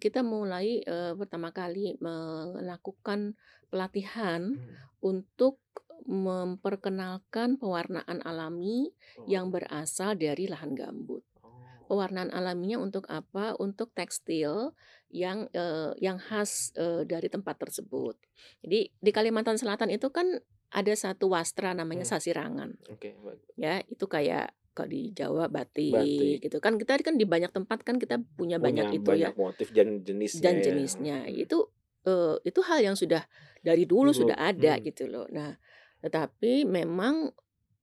kita 0.00 0.20
mulai, 0.22 0.84
eee, 0.84 1.12
pertama 1.18 1.50
kali 1.56 1.96
melakukan 2.00 3.36
pelatihan 3.72 4.56
Mhm. 4.56 4.78
untuk 5.04 5.60
memperkenalkan 6.06 7.56
pewarnaan 7.60 8.20
alami 8.24 8.92
yang 9.28 9.48
Oh. 9.48 9.54
berasal 9.54 10.16
dari 10.20 10.48
lahan 10.50 10.76
gambut. 10.76 11.24
Oh. 11.42 11.90
Pewarnaan 11.90 12.32
alaminya 12.32 12.80
untuk 12.80 13.04
apa? 13.12 13.56
Untuk 13.60 13.92
tekstil 13.96 14.72
yang, 15.12 15.48
eee, 15.52 15.92
yang 16.00 16.16
khas, 16.20 16.72
eee, 16.78 17.04
dari 17.08 17.28
tempat 17.28 17.60
tersebut. 17.60 18.16
Jadi 18.64 18.92
di 18.96 19.10
Kalimantan 19.12 19.56
Selatan 19.60 19.92
itu 19.92 20.08
kan 20.14 20.40
ada 20.74 20.94
satu 20.98 21.30
wastra 21.34 21.72
namanya 21.78 22.04
Mmm. 22.04 22.12
sasirangan. 22.12 22.76
Oke, 22.90 23.10
baik. 23.24 23.42
Ya, 23.58 23.82
itu 23.90 24.04
kayak 24.10 24.54
kalau 24.76 24.90
di 24.90 25.14
Jawa 25.14 25.46
batik 25.52 25.90
Batik. 25.92 26.44
gitu 26.44 26.58
kan, 26.64 26.76
kita 26.80 26.98
kan 27.02 27.16
di 27.20 27.26
banyak 27.28 27.50
tempat 27.54 27.82
kan 27.86 27.96
kita 28.02 28.22
punya 28.38 28.58
Punya 28.60 28.86
banyak 28.86 28.88
itu 28.98 29.12
ya. 29.14 29.30
banyak 29.30 29.34
motif 29.42 29.68
dan 29.76 29.88
jenisnya 30.06 30.54
Dan 30.54 30.60
ya. 30.70 30.78
jenisnya. 30.88 31.26
Mhm. 31.26 31.30
Itu, 31.30 31.70
eee, 32.06 32.36
itu 32.48 32.60
hal 32.66 32.80
yang 32.82 32.96
sudah 32.98 33.22
dari 33.62 33.86
dulu 33.86 34.10
Dulu, 34.10 34.14
sudah 34.16 34.36
ada 34.38 34.78
mhm. 34.78 34.82
gitu 34.82 35.06
loh. 35.10 35.26
Nah, 35.30 35.54
tetapi 36.02 36.66
memang 36.66 37.30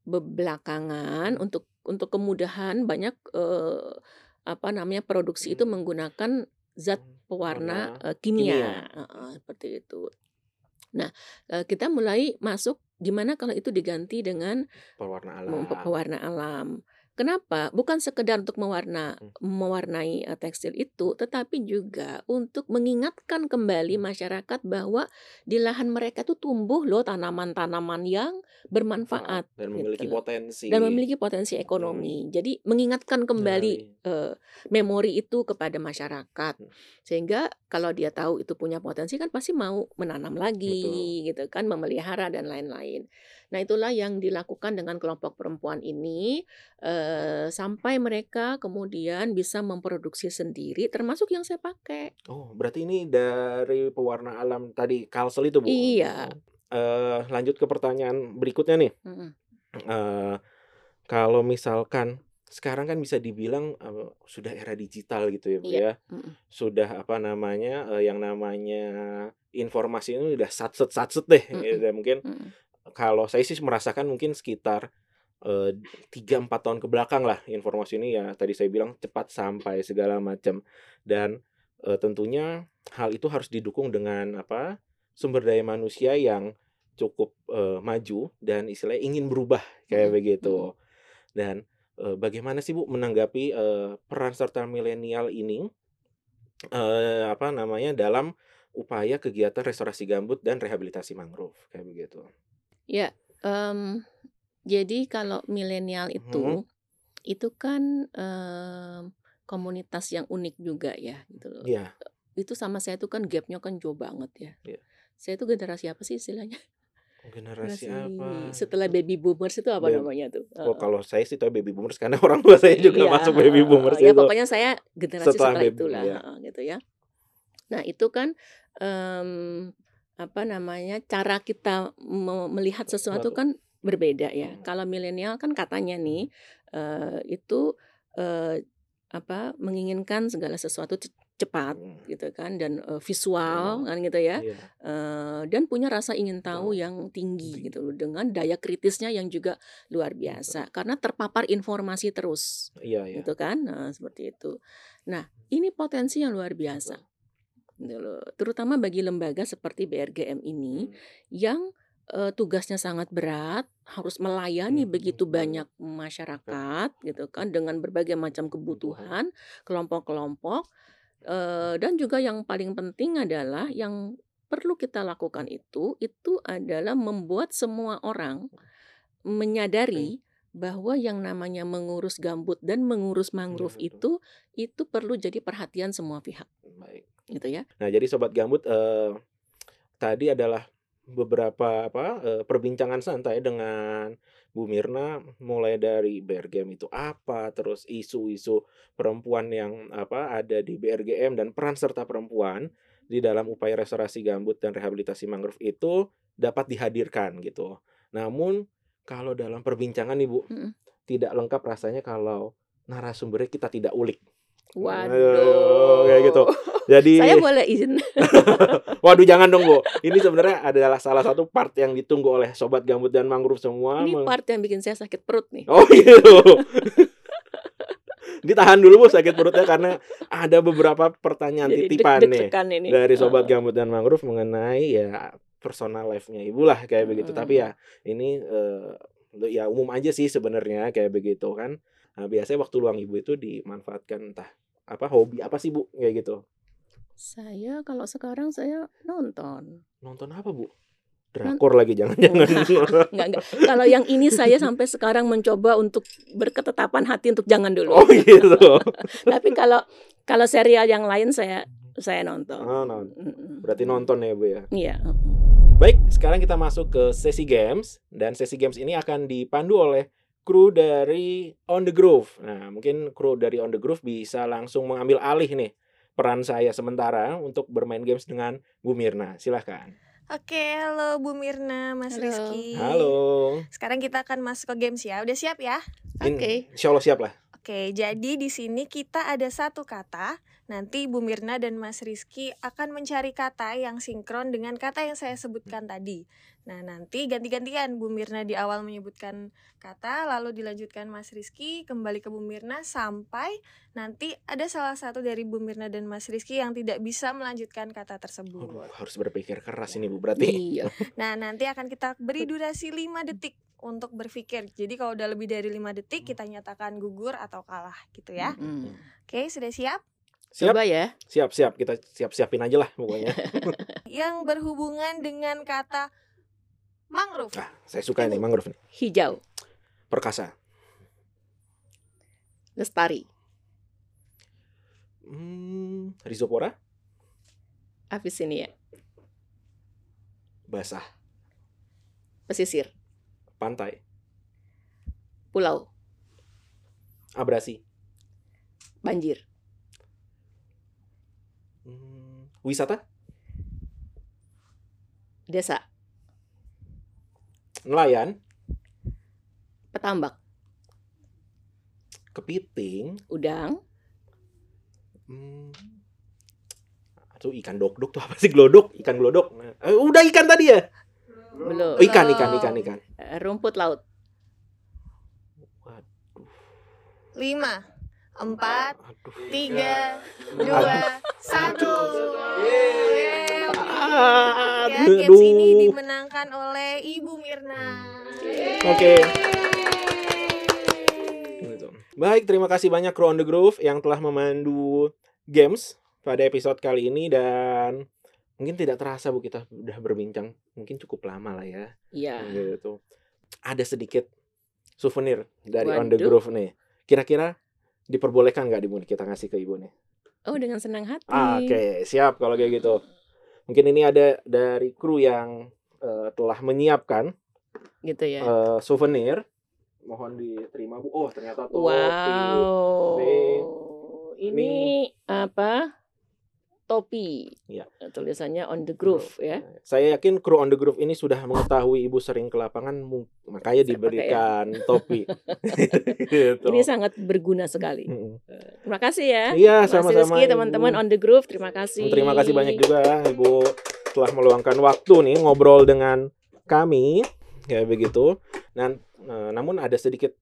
be 0.07 0.19
belakangan 0.21 1.37
Mhm. 1.37 1.41
untuk 1.41 1.67
untuk 1.87 2.09
kemudahan 2.13 2.85
banyak, 2.89 3.15
eee, 3.35 3.93
apa 4.47 4.69
namanya, 4.73 5.03
produksi 5.05 5.53
itu 5.55 5.63
Mhm. 5.63 5.69
menggunakan 5.69 6.45
zat 6.77 7.01
Mmm, 7.01 7.19
pewarna, 7.29 7.89
warna 7.89 8.03
eee, 8.03 8.15
kimia, 8.23 8.71
kimia. 8.71 8.91
heeh, 8.95 9.27
seperti 9.39 9.81
itu. 9.83 10.09
Nah, 10.91 11.09
kita 11.47 11.87
mulai 11.87 12.35
masuk 12.43 12.79
gimana 13.01 13.33
kalau 13.33 13.55
itu 13.57 13.73
diganti 13.73 14.21
dengan 14.21 14.67
Pewarna 14.99 15.41
alam. 15.41 15.65
pewarna 15.81 16.17
alam. 16.21 16.67
Kenapa? 17.17 17.67
Bukan 17.75 17.99
sekedar 17.99 18.39
untuk 18.39 18.55
mewarna 18.55 19.19
Mhm. 19.19 19.31
mewarnai, 19.41 20.21
eee, 20.23 20.37
tekstil 20.39 20.71
itu, 20.77 21.17
tetapi 21.17 21.65
juga 21.67 22.21
untuk 22.29 22.69
mengingatkan 22.71 23.49
kembali 23.51 23.97
Mmm. 23.99 24.01
masyarakat 24.01 24.59
bahwa 24.63 25.09
di 25.49 25.57
lahan 25.59 25.89
mereka 25.91 26.21
tuh 26.23 26.37
tumbuh 26.39 26.85
loh 26.85 27.01
tanaman-tanaman 27.03 28.05
yang 28.07 28.33
Manfaat 28.69 28.69
bermanfaat 28.69 29.49
dan 29.57 29.69
gitu 29.73 29.73
memiliki 29.73 30.05
loh, 30.07 30.15
potensi. 30.15 30.67
dan 30.69 30.85
memiliki 30.87 31.17
potensi 31.17 31.57
ekonomi. 31.57 32.29
Jadi 32.29 32.61
mengingatkan 32.69 33.25
kembali, 33.25 33.73
eee, 34.07 34.31
memori 34.71 35.17
itu 35.19 35.41
kepada 35.43 35.81
masyarakat. 35.81 36.55
Mhm. 36.59 36.71
Sehingga 37.01 37.49
kalau 37.65 37.91
dia 37.97 38.13
tahu 38.13 38.45
itu 38.45 38.53
punya 38.53 38.77
potensi 38.77 39.17
kan 39.17 39.33
pasti 39.33 39.51
mau 39.57 39.89
menanam 39.97 40.37
Betul. 40.65 41.11
lagi 41.17 41.25
gitu 41.27 41.49
kan, 41.49 41.65
memelihara 41.65 42.29
dan 42.29 42.45
lain-lain. 42.45 43.09
Nah, 43.51 43.59
itulah 43.59 43.91
yang 43.91 44.23
dilakukan 44.23 44.79
dengan 44.79 44.95
kelompok 44.95 45.35
perempuan 45.35 45.83
ini, 45.83 46.39
eee, 46.79 47.51
sampai 47.51 47.99
mereka 47.99 48.55
kemudian 48.63 49.35
bisa 49.35 49.59
memproduksi 49.59 50.31
sendiri 50.31 50.87
termasuk 50.87 51.27
yang 51.35 51.43
saya 51.43 51.59
pakai. 51.59 52.15
Oh, 52.31 52.55
berarti 52.55 52.87
ini 52.87 53.11
dari 53.11 53.91
pewarna 53.91 54.39
alam 54.39 54.71
tadi 54.71 55.03
Kalsel 55.11 55.51
itu, 55.51 55.59
Bu? 55.59 55.67
Iya. 55.67 56.31
Eee, 56.71 57.19
lanjut 57.27 57.59
ke 57.59 57.67
pertanyaan 57.67 58.39
berikutnya 58.39 58.79
nih. 58.87 58.91
Mhm. 59.03 59.29
Eee, 59.83 60.35
kalau 61.11 61.43
misalkan 61.43 62.23
sekarang 62.47 62.87
kan 62.87 62.99
bisa 63.03 63.19
dibilang, 63.19 63.75
eee, 63.83 64.07
sudah 64.31 64.55
era 64.55 64.79
digital 64.79 65.27
gitu 65.35 65.47
ya, 65.51 65.59
Bu, 65.59 65.67
Iya, 65.67 65.79
ya. 65.79 65.91
mhm. 66.07 66.31
Sudah 66.47 66.89
apa 67.03 67.19
namanya, 67.19 67.91
eee, 67.95 68.07
yang 68.07 68.23
namanya 68.23 68.85
informasi 69.51 70.15
ini 70.15 70.39
udah 70.39 70.47
satset-satset 70.47 71.27
deh 71.27 71.43
Mhm, 71.51 71.59
gitu 71.67 71.83
ya, 71.83 71.91
mungkin 71.91 72.17
mhm. 72.23 72.47
Kalau 72.93 73.29
saya 73.29 73.45
sih 73.45 73.57
merasakan 73.61 74.09
mungkin 74.09 74.33
sekitar 74.33 74.89
eh, 75.45 75.77
tiga 76.09 76.41
empat 76.41 76.65
tahun 76.65 76.79
ke 76.81 76.87
belakang 76.89 77.23
lah 77.25 77.37
informasi 77.45 78.01
ini 78.01 78.17
ya 78.17 78.33
tadi 78.33 78.57
saya 78.57 78.69
bilang 78.73 78.97
cepat 78.97 79.29
sampai 79.29 79.85
segala 79.85 80.17
macam 80.17 80.65
dan 81.05 81.41
eh, 81.85 81.97
tentunya 82.01 82.65
hal 82.97 83.13
itu 83.13 83.29
harus 83.29 83.49
didukung 83.53 83.93
dengan 83.93 84.41
apa 84.41 84.81
sumber 85.13 85.45
daya 85.45 85.61
manusia 85.61 86.17
yang 86.17 86.57
cukup 86.97 87.33
eh, 87.49 87.79
maju 87.79 88.33
dan 88.41 88.67
istilahnya 88.69 89.01
ingin 89.01 89.29
berubah 89.29 89.61
kayak 89.89 90.09
Mm-mm, 90.09 90.17
begitu 90.17 90.57
mm-mm. 90.73 90.77
dan 91.37 91.55
eh, 92.01 92.15
bagaimana 92.17 92.59
sih 92.59 92.73
Bu 92.73 92.89
menanggapi 92.89 93.43
eh, 93.53 93.91
peran 94.09 94.33
serta 94.33 94.65
milenial 94.65 95.29
ini 95.29 95.69
eh, 96.69 97.23
apa 97.29 97.49
namanya 97.49 97.93
dalam 97.93 98.33
upaya 98.71 99.19
kegiatan 99.19 99.63
restorasi 99.67 100.07
gambut 100.07 100.39
dan 100.39 100.61
rehabilitasi 100.61 101.11
mangrove 101.17 101.57
kayak 101.73 101.85
begitu. 101.87 102.23
Ya, 102.91 103.15
mmm, 103.47 104.03
jadi 104.67 105.07
kalau 105.07 105.39
milenial 105.47 106.11
itu, 106.11 106.67
itu 107.23 107.47
kan, 107.55 108.11
mmm, 108.11 109.15
komunitas 109.47 110.11
yang 110.11 110.27
unik 110.27 110.55
juga 110.59 110.91
ya 110.99 111.23
gitu 111.31 111.47
loh. 111.51 111.63
Iya. 111.63 111.95
Itu 112.35 112.55
sama 112.55 112.79
saya 112.83 112.99
tuh 112.99 113.07
kan 113.07 113.23
gap-nya 113.27 113.63
kan 113.63 113.79
jauh 113.79 113.95
banget 113.95 114.31
ya. 114.35 114.51
Iya. 114.67 114.79
Saya 115.15 115.35
tuh 115.39 115.47
generasi 115.47 115.87
apa 115.87 116.03
sih 116.03 116.19
istilahnya? 116.19 116.59
Generasi 117.21 117.85
Generasi 117.85 118.17
apa? 118.17 118.29
setelah 118.49 118.87
baby 118.89 119.13
boomers 119.13 119.53
itu 119.53 119.69
apa 119.69 119.93
Beb 119.93 120.01
namanya 120.01 120.33
tuh? 120.33 120.49
oh 120.57 120.73
kalau 120.73 121.05
saya 121.05 121.21
sih 121.21 121.37
tahu 121.37 121.53
baby 121.53 121.69
boomers 121.69 122.01
karena 122.01 122.17
orang 122.25 122.41
tua 122.41 122.57
saya 122.57 122.73
juga 122.81 123.05
Iya, 123.05 123.11
masuk 123.13 123.33
baby 123.37 123.61
boomers. 123.61 124.01
Ya 124.01 124.09
itu. 124.09 124.17
pokoknya 124.17 124.45
saya 124.49 124.69
generasi 124.97 125.37
Setelah 125.37 125.53
setelah 125.53 125.61
baby 125.61 125.77
itulah, 125.77 126.01
iya. 126.03 126.15
heeh, 126.17 126.35
gitu 126.49 126.61
ya. 126.65 126.77
Nah 127.69 127.81
itu 127.85 128.05
kan, 128.09 128.33
mmm, 128.81 129.71
apa 130.21 130.41
namanya, 130.45 131.01
cara 131.09 131.41
kita 131.41 131.97
me 132.01 132.45
melihat 132.53 132.85
sesuatu 132.85 133.33
kan 133.33 133.57
berbeda 133.81 134.29
ya. 134.31 134.53
Mhm. 134.57 134.63
Kalau 134.63 134.85
milenial 134.85 135.41
kan 135.41 135.51
katanya 135.57 135.97
nih, 135.97 136.29
eee, 136.73 137.19
itu, 137.41 137.73
eee, 138.13 138.61
apa, 139.11 139.51
menginginkan 139.59 140.29
segala 140.31 140.55
sesuatu 140.55 140.95
ce 141.01 141.09
cepat 141.41 141.73
Mhm. 141.73 142.05
gitu 142.05 142.27
kan 142.37 142.61
dan, 142.61 142.77
eee, 142.85 143.01
visual 143.01 143.81
Mhm. 143.81 143.85
kan 143.89 143.97
gitu 144.05 144.19
ya, 144.21 144.37
Iya. 144.45 144.55
eee, 144.85 145.41
dan 145.49 145.65
punya 145.65 145.89
rasa 145.89 146.13
ingin 146.13 146.45
tahu 146.45 146.71
Tahu. 146.71 146.77
yang 146.77 146.95
tinggi 147.09 147.65
gitu 147.65 147.81
loh, 147.81 147.95
dengan 147.97 148.29
daya 148.29 148.61
kritisnya 148.61 149.09
yang 149.09 149.25
juga 149.33 149.57
luar 149.89 150.13
Betul. 150.13 150.21
biasa 150.37 150.69
karena 150.69 150.95
terpapar 151.01 151.49
informasi 151.49 152.13
terus, 152.13 152.69
Iya 152.77 153.09
iya. 153.09 153.15
gitu 153.25 153.33
kan. 153.33 153.65
Nah 153.65 153.89
seperti 153.89 154.29
itu. 154.37 154.61
Nah 155.09 155.25
ini 155.49 155.73
potensi 155.73 156.21
yang 156.21 156.31
luar 156.37 156.53
biasa. 156.53 157.10
Terutama 158.39 158.77
bagi 158.81 159.01
lembaga 159.05 159.43
seperti 159.45 159.85
BRGM 159.89 160.39
ini 160.43 160.87
Mhm. 160.87 161.01
yang, 161.33 161.71
eee, 162.13 162.31
tugasnya 162.35 162.77
sangat 162.81 163.09
berat, 163.13 163.65
harus 163.87 164.17
melayani 164.21 164.83
Mhm, 164.83 164.89
begitu 164.89 165.25
banyak. 165.27 165.67
masyarakat 165.81 166.89
gitu 167.03 167.25
kan 167.33 167.49
dengan 167.55 167.79
berbagai 167.83 168.15
macam 168.19 168.47
Kebutuhan. 168.51 169.31
kelompok-kelompok, 169.67 170.69
eee, 171.25 171.75
dan 171.81 171.93
juga 172.01 172.17
yang 172.21 172.43
paling 172.47 172.73
penting 172.77 173.17
adalah 173.21 173.67
yang 173.71 174.17
perlu 174.51 174.75
kita 174.77 175.01
lakukan 175.05 175.47
itu, 175.49 175.95
itu 176.03 176.39
adalah 176.43 176.93
membuat 176.97 177.55
semua 177.55 177.99
orang 178.03 178.49
menyadari 179.25 180.21
bahwa 180.55 180.95
yang 180.99 181.23
namanya 181.23 181.63
mengurus 181.63 182.17
gambut 182.19 182.59
dan 182.63 182.83
mengurus 182.87 183.31
Iya 183.47 183.69
mangrove 183.69 183.75
betul. 183.75 184.03
itu, 184.03 184.19
itu 184.57 184.83
perlu 184.89 185.15
jadi 185.19 185.39
perhatian 185.43 185.91
semua 185.95 186.19
pihak, 186.23 186.47
Baik. 186.79 187.10
Gitu 187.31 187.47
ya. 187.47 187.63
Nah 187.79 187.87
jadi 187.87 188.05
sobat 188.05 188.35
gambut, 188.35 188.61
eee, 188.67 189.15
tadi 189.97 190.31
adalah 190.33 190.67
beberapa 191.07 191.89
apa, 191.89 192.21
eee, 192.21 192.41
perbincangan 192.45 193.01
santai 193.01 193.41
dengan 193.41 194.13
Bu 194.51 194.67
Mirna 194.67 195.23
mulai 195.39 195.79
dari 195.79 196.19
BRGM 196.19 196.75
itu 196.75 196.87
apa, 196.91 197.49
terus 197.55 197.87
isu-isu 197.87 198.63
perempuan 198.99 199.47
yang 199.51 199.87
apa, 199.95 200.35
ada 200.35 200.59
di 200.59 200.75
BRGM 200.75 201.39
dan 201.39 201.55
peran 201.55 201.79
serta 201.79 202.03
perempuan 202.03 202.67
di 203.07 203.19
dalam 203.19 203.47
upaya 203.47 203.75
restorasi 203.79 204.23
gambut 204.23 204.59
dan 204.59 204.71
rehabilitasi 204.71 205.27
mangrove 205.27 205.59
itu 205.59 206.07
dapat 206.35 206.67
dihadirkan 206.67 207.39
gitu. 207.43 207.79
Namun 208.15 208.67
kalau 209.07 209.35
dalam 209.35 209.63
perbincangan 209.63 210.15
nih 210.15 210.29
Bu, 210.29 210.43
Mhm. 210.47 210.71
tidak 211.07 211.31
lengkap 211.35 211.61
rasanya 211.63 211.99
kalau 212.03 212.55
narasumbernya 212.87 213.49
kita 213.51 213.67
tidak 213.67 213.93
ulik. 213.95 214.19
Aduh, 214.71 214.87
Waduh. 214.87 216.07
kayak 216.07 216.21
gitu. 216.31 216.43
Jadi 216.89 217.21
Saya 217.21 217.37
boleh 217.37 217.65
izin? 217.65 218.01
Waduh 219.05 219.25
jangan 219.25 219.47
dong 219.47 219.63
Bu, 219.63 219.85
ini 220.01 220.17
sebenarnya 220.17 220.65
adalah 220.65 220.97
salah 220.97 221.21
satu 221.21 221.45
part 221.45 221.73
yang 221.77 221.93
ditunggu 221.93 222.25
oleh 222.25 222.49
sobat 222.53 222.81
gambut 222.81 223.09
dan 223.09 223.29
mangrove 223.29 223.61
semua 223.61 224.01
Ini 224.01 224.25
part 224.25 224.45
yang 224.49 224.61
bikin 224.61 224.81
saya 224.81 224.97
sakit 224.97 225.21
perut 225.21 225.45
nih. 225.53 225.65
Oh 225.69 225.85
gitu. 225.85 226.41
Ditahan 228.41 228.81
dulu 228.81 229.05
Bu 229.05 229.07
sakit 229.09 229.37
perutnya 229.37 229.65
karena 229.65 229.91
ada 230.25 230.57
beberapa 230.61 231.13
pertanyaan 231.13 231.69
Jadi 231.69 231.81
titipan 231.85 232.25
nih 232.25 232.49
dari 232.89 233.13
sobat 233.13 233.45
Heeh. 233.45 233.51
gambut 233.53 233.73
dan 233.77 233.93
mangrove 233.93 234.25
mengenai 234.25 234.97
ya 234.97 235.29
personal 235.61 236.09
life-nya 236.09 236.41
Ibu 236.41 236.61
lah 236.65 236.79
kayak 236.89 237.05
begitu. 237.05 237.31
Tapi 237.31 237.53
Mhm. 237.57 237.61
ya 237.61 237.69
ini, 238.09 238.29
eee, 238.41 238.89
ya 239.53 239.63
umum 239.69 239.85
aja 239.93 240.09
sih 240.09 240.25
sebenarnya 240.25 240.89
kayak 240.89 241.13
begitu 241.13 241.53
kan. 241.53 241.77
Nah 242.17 242.25
biasanya 242.25 242.65
waktu 242.65 242.75
luang 242.81 242.97
Ibu 242.97 243.21
itu 243.21 243.37
dimanfaatkan 243.37 244.33
entah 244.33 244.49
apa, 244.89 245.05
hobi 245.05 245.37
apa 245.39 245.61
sih 245.61 245.69
Bu? 245.69 245.85
Kayak 245.93 246.25
gitu. 246.25 246.41
Saya 247.21 247.85
kalau 247.85 248.09
sekarang 248.09 248.49
saya 248.49 248.89
nonton. 249.05 249.85
Nonton 250.01 250.33
apa 250.33 250.49
Bu? 250.49 250.65
Drakor 251.29 251.77
lagi 251.77 251.93
jangan-jangan. 251.93 252.49
enggak, 253.13 253.27
enggak. 253.29 253.43
Kalau 253.61 253.85
yang 253.85 254.09
ini 254.09 254.33
saya 254.33 254.57
sampai 254.57 254.89
sekarang 254.89 255.29
mencoba 255.29 255.77
untuk 255.77 256.01
berketetapan 256.33 257.05
hati 257.05 257.29
untuk 257.29 257.45
jangan 257.45 257.77
dulu. 257.77 257.93
Oh 257.93 258.09
gitu. 258.09 258.57
Tapi 259.37 259.53
kalau 259.53 259.85
kalau 260.25 260.49
serial 260.49 260.89
yang 260.89 261.05
lain 261.05 261.29
saya 261.29 261.69
saya 261.93 262.25
nonton. 262.25 262.57
Oh, 262.57 262.89
non 262.89 263.13
Mhm. 263.13 263.61
berarti 263.61 263.85
nonton 263.85 264.25
ya 264.25 264.33
Bu 264.33 264.45
ya? 264.49 264.61
Iya. 264.73 264.95
Baik, 265.77 266.01
sekarang 266.09 266.41
kita 266.41 266.57
masuk 266.57 266.89
ke 266.89 267.03
sesi 267.13 267.45
games 267.45 268.01
dan 268.09 268.33
sesi 268.33 268.57
games 268.57 268.81
ini 268.81 268.97
akan 268.97 269.29
dipandu 269.29 269.77
oleh 269.77 270.09
kru 270.41 270.73
dari 270.73 271.53
On 271.69 271.85
The 271.85 271.93
Groove. 271.93 272.41
Nah, 272.41 272.73
mungkin 272.73 273.13
kru 273.13 273.37
dari 273.37 273.61
On 273.61 273.69
The 273.69 273.77
Groove 273.77 274.01
bisa 274.01 274.49
langsung 274.49 274.89
mengambil 274.89 275.21
alih 275.21 275.53
nih 275.53 275.69
peran 276.13 276.45
saya 276.45 276.71
sementara 276.75 277.39
untuk 277.39 277.65
bermain 277.71 278.03
games 278.03 278.27
dengan 278.27 278.59
Bu 278.85 278.93
Mirna. 278.93 279.39
Silahkan. 279.41 279.95
Oke, 280.31 280.79
halo 280.79 281.19
Bu 281.19 281.35
Mirna, 281.35 281.91
Mas 281.91 282.15
Halo. 282.15 282.23
Rizky. 282.23 282.79
Halo. 282.79 283.15
Sekarang 283.67 283.99
kita 283.99 284.23
akan 284.23 284.39
masuk 284.39 284.71
ke 284.71 284.87
games 284.87 285.03
ya. 285.03 285.19
Udah 285.19 285.35
siap 285.35 285.59
ya? 285.59 285.83
Oke. 286.23 286.71
insya 286.71 286.87
Allah 286.93 287.03
siap 287.03 287.19
lah. 287.19 287.40
Oke, 287.61 287.93
jadi 287.93 288.41
di 288.41 288.49
sini 288.49 288.89
kita 288.89 289.29
ada 289.29 289.45
satu 289.53 289.85
kata. 289.85 290.41
Nanti 290.65 291.05
Bu 291.05 291.21
Mirna 291.21 291.61
dan 291.61 291.77
Mas 291.77 292.01
Rizky 292.01 292.49
akan 292.57 292.89
mencari 292.89 293.37
kata 293.37 293.77
yang 293.77 294.01
sinkron 294.01 294.49
dengan 294.49 294.73
kata 294.81 295.05
yang 295.05 295.13
saya 295.13 295.37
sebutkan 295.37 295.85
tadi. 295.85 296.25
Nah, 296.65 296.81
nanti 296.81 297.29
ganti-gantian 297.29 298.01
Bu 298.01 298.09
Mirna 298.09 298.41
di 298.49 298.57
awal 298.57 298.81
menyebutkan 298.81 299.53
kata, 299.77 300.25
lalu 300.25 300.57
dilanjutkan 300.57 301.05
Mas 301.05 301.29
Rizky, 301.37 301.85
kembali 301.85 302.25
ke 302.25 302.33
Bu 302.33 302.41
Mirna 302.41 302.81
sampai 302.81 303.53
nanti 303.93 304.33
ada 304.49 304.65
salah 304.65 304.97
satu 304.97 305.21
dari 305.21 305.45
Bu 305.45 305.61
Mirna 305.61 305.85
dan 305.85 306.09
Mas 306.09 306.33
Rizky 306.33 306.57
yang 306.57 306.73
tidak 306.73 306.97
bisa 306.97 307.29
melanjutkan 307.29 307.93
kata 307.93 308.17
tersebut. 308.17 308.89
harus 308.89 309.15
berpikir 309.21 309.61
keras 309.61 310.01
ini 310.01 310.09
Bu 310.09 310.17
berarti. 310.17 310.49
Iya. 310.49 310.89
Nah, 311.13 311.37
nanti 311.37 311.69
akan 311.69 311.93
kita 311.93 312.17
beri 312.17 312.49
durasi 312.49 312.89
5 312.89 313.21
detik 313.21 313.53
untuk 313.81 314.13
berpikir. 314.13 314.69
Jadi 314.71 314.93
kalau 314.95 315.17
udah 315.17 315.27
lebih 315.33 315.49
dari 315.49 315.67
5 315.67 315.91
detik 315.97 316.23
kita 316.23 316.45
nyatakan 316.45 317.01
gugur 317.01 317.33
atau 317.33 317.65
kalah 317.65 317.97
gitu 318.13 318.31
ya. 318.31 318.53
Mhm. 318.55 318.93
Oke, 319.25 319.49
sudah 319.49 319.73
siap? 319.73 319.99
Siap, 320.51 320.75
Coba 320.75 320.83
ya. 320.83 321.15
siap, 321.25 321.49
siap. 321.51 321.73
Kita 321.75 321.97
siap-siapin 321.97 322.61
aja 322.61 322.77
lah 322.79 322.89
pokoknya. 322.93 323.31
Yang 324.21 324.35
berhubungan 324.45 325.23
dengan 325.23 325.63
kata 325.63 326.11
mangrove. 327.07 327.55
Ah, 327.55 327.71
saya 327.87 328.03
suka 328.03 328.27
ini 328.27 328.37
mangrove 328.37 328.69
nih. 328.71 328.79
Hijau, 329.01 329.41
Perkasa. 330.07 330.53
lestari, 332.71 333.27
Hmm, 335.27 336.11
Rhizopora, 336.27 336.75
Avicennia, 338.11 338.67
basah, 340.67 341.03
pesisir, 342.47 342.91
pantai, 343.61 344.01
pulau, 345.53 345.85
abrasi, 347.37 347.85
banjir, 349.05 349.45
hmm, 351.85 352.49
wisata, 352.65 353.05
desa, 355.45 355.85
nelayan, 357.85 358.41
petambak, 359.93 360.41
kepiting, 362.33 363.21
udang, 363.29 363.77
hmm, 365.29 365.69
ikan 367.41 367.81
dok-dok 367.81 368.13
tuh 368.13 368.21
apa 368.21 368.37
sih? 368.37 368.53
Glodok? 368.53 368.93
Ikan 369.01 369.17
glodok. 369.17 369.57
Nah, 369.57 369.73
eh, 369.81 369.97
udah 369.97 370.21
ikan 370.29 370.45
tadi 370.45 370.69
ya? 370.69 370.77
Belum. 371.61 371.95
Oh, 371.97 372.01
ikan, 372.01 372.25
ikan, 372.33 372.49
ikan, 372.57 372.73
ikan. 372.81 372.97
Eh, 373.15 373.37
Rumput 373.37 373.77
laut. 373.77 374.01
Lima, 377.31 377.79
empat, 378.35 378.99
Aduh. 378.99 379.33
tiga, 379.47 380.19
dua, 380.51 380.99
satu. 381.39 381.95
Ah, 384.11 384.91
Ya, 384.91 385.07
games 385.07 385.39
ini 385.39 385.87
dimenangkan 385.87 386.51
oleh 386.51 386.99
Ibu 386.99 387.33
Mirna. 387.39 387.83
Oke. 388.83 389.15
Gitu. 391.63 391.87
Baik, 392.19 392.43
terima 392.43 392.67
kasih 392.67 392.91
banyak 392.91 393.15
Crew 393.15 393.31
on 393.31 393.39
the 393.39 393.47
Groove 393.47 393.79
yang 393.79 394.03
telah 394.03 394.19
memandu 394.19 395.15
games 395.47 395.95
pada 396.21 396.43
episode 396.43 396.83
kali 396.83 397.07
ini 397.07 397.31
dan 397.31 398.11
mungkin 398.61 398.77
tidak 398.77 399.01
terasa 399.01 399.33
Bu 399.33 399.41
kita 399.41 399.65
udah 399.73 399.97
berbincang 399.97 400.53
mungkin 400.77 401.01
cukup 401.01 401.25
lama 401.25 401.57
lah 401.57 401.65
ya. 401.65 401.85
Iya. 402.13 402.45
Gitu. 402.77 403.01
Ada 403.65 403.81
sedikit 403.81 404.29
souvenir 404.93 405.49
dari 405.65 405.89
on 405.97 406.13
the 406.13 406.21
Waduh. 406.21 406.29
Groove 406.29 406.53
nih. 406.53 406.69
Kira-kira 407.09 407.57
diperbolehkan 408.05 408.69
nggak 408.69 408.85
Ibu 408.85 409.01
kita 409.01 409.25
ngasih 409.25 409.49
ke 409.49 409.57
Ibu 409.57 409.81
nih? 409.81 409.91
Oh, 410.45 410.61
dengan 410.61 410.77
senang 410.77 411.09
hati. 411.09 411.25
Ah, 411.25 411.57
Oke, 411.57 412.05
siap 412.05 412.37
kalau 412.37 412.53
kayak 412.53 412.77
gitu. 412.77 413.01
Mungkin 413.65 413.85
ini 413.89 414.05
ada 414.05 414.37
dari 414.45 414.93
kru 414.93 415.17
yang 415.17 415.69
eh, 415.97 416.29
telah 416.37 416.59
menyiapkan 416.61 417.33
Gitu 418.05 418.25
ya. 418.29 418.41
eh, 418.45 418.77
souvenir. 418.81 419.41
Mohon 420.05 420.37
diterima 420.37 421.01
Bu. 421.01 421.09
Oh, 421.13 421.29
ternyata 421.33 421.65
topi. 421.65 421.81
Wow. 421.81 423.17
Nih. 423.17 423.57
Ini 424.41 424.73
apa? 425.29 426.00
Topi. 426.91 427.47
Iya. 427.71 427.87
Tulisannya 428.11 428.67
on 428.67 428.83
the 428.83 428.91
groove 428.91 429.39
ya. 429.39 429.63
Saya 429.79 430.19
yakin 430.19 430.43
kru 430.43 430.59
on 430.59 430.67
the 430.67 430.75
groove 430.75 430.99
ini 430.99 431.15
sudah 431.15 431.39
mengetahui 431.47 432.03
Ibu 432.03 432.19
sering 432.19 432.51
ke 432.51 432.59
lapangan, 432.59 432.99
makanya 433.47 433.47
Saya 433.47 433.63
pakai 433.63 433.79
ya. 433.79 433.83
diberikan 433.87 434.65
topi. 434.83 435.23
gitu. 436.35 436.67
Ini 436.67 436.83
sangat 436.83 437.15
berguna 437.15 437.71
sekali. 437.71 438.11
Terima 438.83 438.99
kasih 438.99 439.23
ya. 439.23 439.45
Iya, 439.55 439.75
Mas 439.87 439.95
sama-sama. 439.95 440.43
Teman-teman 440.43 440.99
on 440.99 441.07
the 441.07 441.15
groove, 441.15 441.47
terima 441.47 441.71
kasih. 441.71 442.11
Terima 442.11 442.35
kasih 442.35 442.51
banyak 442.51 442.75
juga 442.75 443.23
Ibu 443.23 443.63
telah 444.11 444.31
meluangkan 444.35 444.75
waktu 444.83 445.31
nih 445.31 445.35
ngobrol 445.39 445.87
dengan 445.87 446.27
kami 446.67 447.23
ya 447.71 447.87
begitu. 447.87 448.35
Dan 448.75 448.99
eh, 449.23 449.49
namun 449.55 449.79
ada 449.79 449.95
sedikit 449.95 450.35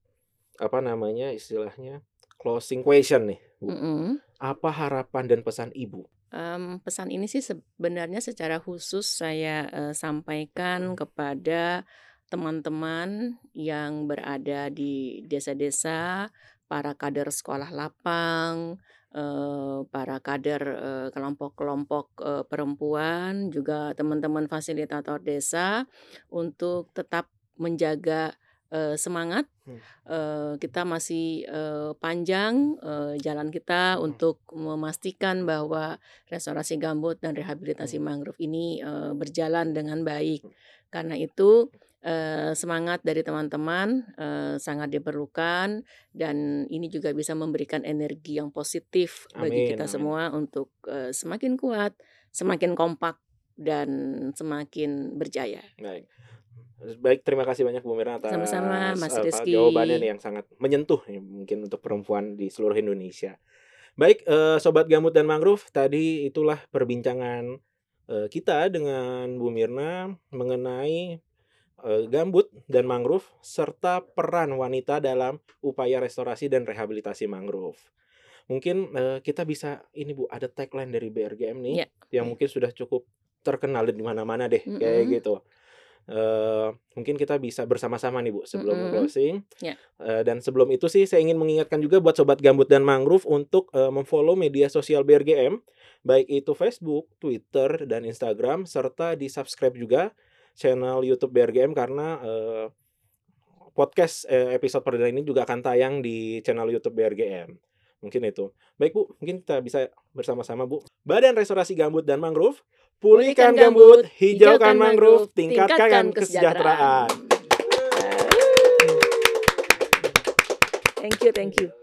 apa 0.57 0.81
namanya 0.81 1.29
istilahnya 1.29 2.01
closing 2.41 2.81
question 2.81 3.29
nih. 3.29 3.39
Bu. 3.61 3.69
Mm-mm. 3.69 4.17
Apa 4.41 4.73
harapan 4.73 5.29
dan 5.29 5.45
pesan 5.45 5.69
Ibu? 5.77 6.18
Em, 6.29 6.77
pesan 6.85 7.09
ini 7.09 7.25
sih 7.25 7.41
sebenarnya 7.41 8.21
secara 8.21 8.61
khusus 8.61 9.05
saya 9.05 9.65
eh, 9.73 9.93
sampaikan 9.97 10.93
kepada 10.93 11.83
teman-teman 12.29 13.41
yang 13.57 14.05
berada 14.05 14.69
di 14.69 15.25
desa-desa, 15.25 16.29
para 16.69 16.93
kader 16.93 17.33
sekolah 17.33 17.73
lapang, 17.73 18.77
eh, 19.17 19.79
para 19.89 20.21
kader 20.21 20.63
eh, 20.69 21.07
kelompok-kelompok 21.09 22.05
eh, 22.21 22.43
perempuan, 22.45 23.49
juga 23.49 23.97
teman-teman 23.97 24.45
fasilitator 24.45 25.17
desa 25.25 25.89
untuk 26.29 26.93
tetap 26.93 27.33
menjaga 27.57 28.37
eh, 28.69 28.95
semangat. 28.95 29.45
Hmm. 29.65 29.79
Eh, 30.09 30.53
kita 30.57 30.85
masih 30.85 31.45
eh, 31.45 31.91
panjang 31.97 32.77
eh, 32.81 33.13
jalan 33.19 33.49
kita 33.49 33.97
Hmm. 33.97 34.13
untuk 34.13 34.41
memastikan 34.53 35.45
bahwa 35.45 35.97
restorasi 36.29 36.77
gambut 36.77 37.17
dan 37.21 37.33
rehabilitasi 37.33 37.97
Hmm. 37.97 38.05
mangrove 38.09 38.39
ini 38.41 38.81
eh, 38.81 39.11
berjalan 39.13 39.73
dengan 39.73 40.01
baik. 40.01 40.45
Karena 40.89 41.13
itu 41.17 41.69
eh, 41.99 42.55
semangat 42.55 43.03
dari 43.03 43.21
teman-teman 43.27 44.07
eh, 44.15 44.55
sangat 44.55 44.87
diperlukan 44.87 45.83
dan 46.15 46.35
ini 46.71 46.87
juga 46.87 47.11
bisa 47.11 47.35
memberikan 47.35 47.83
energi 47.83 48.39
yang 48.39 48.55
positif 48.55 49.27
bagi 49.35 49.67
Amin, 49.67 49.69
kita 49.75 49.83
amin. 49.83 49.93
semua 49.93 50.21
untuk 50.31 50.71
eh, 50.87 51.11
semakin 51.11 51.59
kuat, 51.59 51.91
semakin 52.31 52.71
kompak 52.73 53.19
dan 53.59 53.89
semakin 54.31 55.19
berjaya. 55.19 55.59
Baik. 55.75 56.07
Baik, 56.79 57.27
terima 57.27 57.43
kasih 57.43 57.67
banyak 57.67 57.83
Bu 57.83 57.91
Mirna 57.91 58.23
atas 58.23 58.31
Sama-sama, 58.31 58.95
Mas 58.95 59.15
Rizky. 59.19 59.51
jawabannya 59.51 59.99
nih 59.99 60.09
yang 60.15 60.21
sangat 60.23 60.47
menyentuh 60.63 61.03
nih, 61.11 61.19
mungkin 61.19 61.67
untuk 61.67 61.83
perempuan 61.83 62.39
di 62.39 62.47
seluruh 62.47 62.75
Indonesia. 62.79 63.35
Baik, 63.99 64.23
eh, 64.23 64.57
sobat 64.63 64.87
Gambut 64.87 65.11
dan 65.11 65.27
Mangrove, 65.27 65.67
tadi 65.75 66.23
itulah 66.23 66.55
perbincangan 66.71 67.59
eh, 68.09 68.27
kita 68.31 68.71
dengan 68.71 69.35
Bu 69.35 69.51
Mirna 69.51 70.07
mengenai 70.31 71.19
eh, 71.83 72.03
gambut 72.07 72.47
dan 72.71 72.87
mangrove 72.87 73.27
serta 73.43 73.99
peran 74.01 74.55
wanita 74.55 75.03
dalam 75.03 75.37
upaya 75.59 75.99
restorasi 75.99 76.47
dan 76.47 76.63
rehabilitasi 76.63 77.27
mangrove. 77.27 77.79
Mungkin 78.49 78.89
kita 79.21 79.45
bisa 79.45 79.85
ini 79.93 80.09
Bu, 80.17 80.25
ada 80.25 80.49
tagline 80.49 80.89
dari 80.89 81.13
BRGM 81.13 81.61
nih 81.61 81.75
Ya. 81.85 81.87
yang 82.09 82.33
mungkin 82.33 82.49
sudah 82.49 82.73
cukup 82.73 83.05
terkenal 83.45 83.85
di 83.85 84.01
mana-mana 84.01 84.49
deh 84.49 84.65
kayak 84.65 85.05
Mm-mm. 85.05 85.13
gitu. 85.21 85.35
Eh, 86.09 86.69
mungkin 86.97 87.21
kita 87.21 87.37
bisa 87.37 87.69
bersama-sama 87.69 88.17
nih 88.25 88.33
Bu 88.33 88.41
sebelum 88.41 88.73
Mm-mm. 88.73 88.91
closing. 88.97 89.45
Ya. 89.61 89.77
Eh, 90.01 90.25
dan 90.25 90.41
sebelum 90.41 90.65
itu 90.73 90.89
sih 90.89 91.05
saya 91.05 91.21
ingin 91.21 91.37
mengingatkan 91.37 91.77
juga 91.77 92.01
buat 92.01 92.17
sobat 92.17 92.41
gambut 92.41 92.65
dan 92.65 92.81
mangrove 92.81 93.29
untuk 93.29 93.69
eh, 93.77 93.93
memfollow 93.93 94.33
media 94.33 94.73
sosial 94.73 95.05
BRGM 95.05 95.61
baik 96.01 96.27
itu 96.31 96.51
Facebook, 96.57 97.11
Twitter 97.21 97.85
dan 97.85 98.07
Instagram 98.07 98.65
serta 98.65 99.13
di 99.13 99.27
subscribe 99.29 99.75
juga 99.75 100.09
channel 100.55 101.05
YouTube 101.05 101.29
BRGM 101.29 101.77
karena 101.77 102.17
eh, 102.23 102.65
podcast 103.77 104.25
eh, 104.27 104.57
episode 104.57 104.83
perdana 104.83 105.13
ini 105.13 105.21
juga 105.21 105.45
akan 105.45 105.59
tayang 105.61 106.01
di 106.01 106.41
channel 106.41 106.73
YouTube 106.73 106.97
BRGM. 106.97 107.53
Mungkin 107.99 108.21
itu. 108.31 108.55
Baik 108.79 108.95
Bu, 108.95 109.11
mungkin 109.19 109.43
kita 109.43 109.59
bisa 109.59 109.91
bersama-sama 110.15 110.63
Bu. 110.63 110.79
Badan 111.03 111.35
Restorasi 111.35 111.75
Gambut 111.75 112.07
dan 112.07 112.23
Mangrove, 112.23 112.63
pulihkan 112.99 113.55
gambut, 113.55 114.03
hijaukan 114.19 114.75
mangrove, 114.75 115.31
tingkatkan 115.31 116.11
kesejahteraan. 116.11 117.07
Thank 120.99 121.23
you, 121.23 121.31
thank 121.31 121.55
you. 121.63 121.79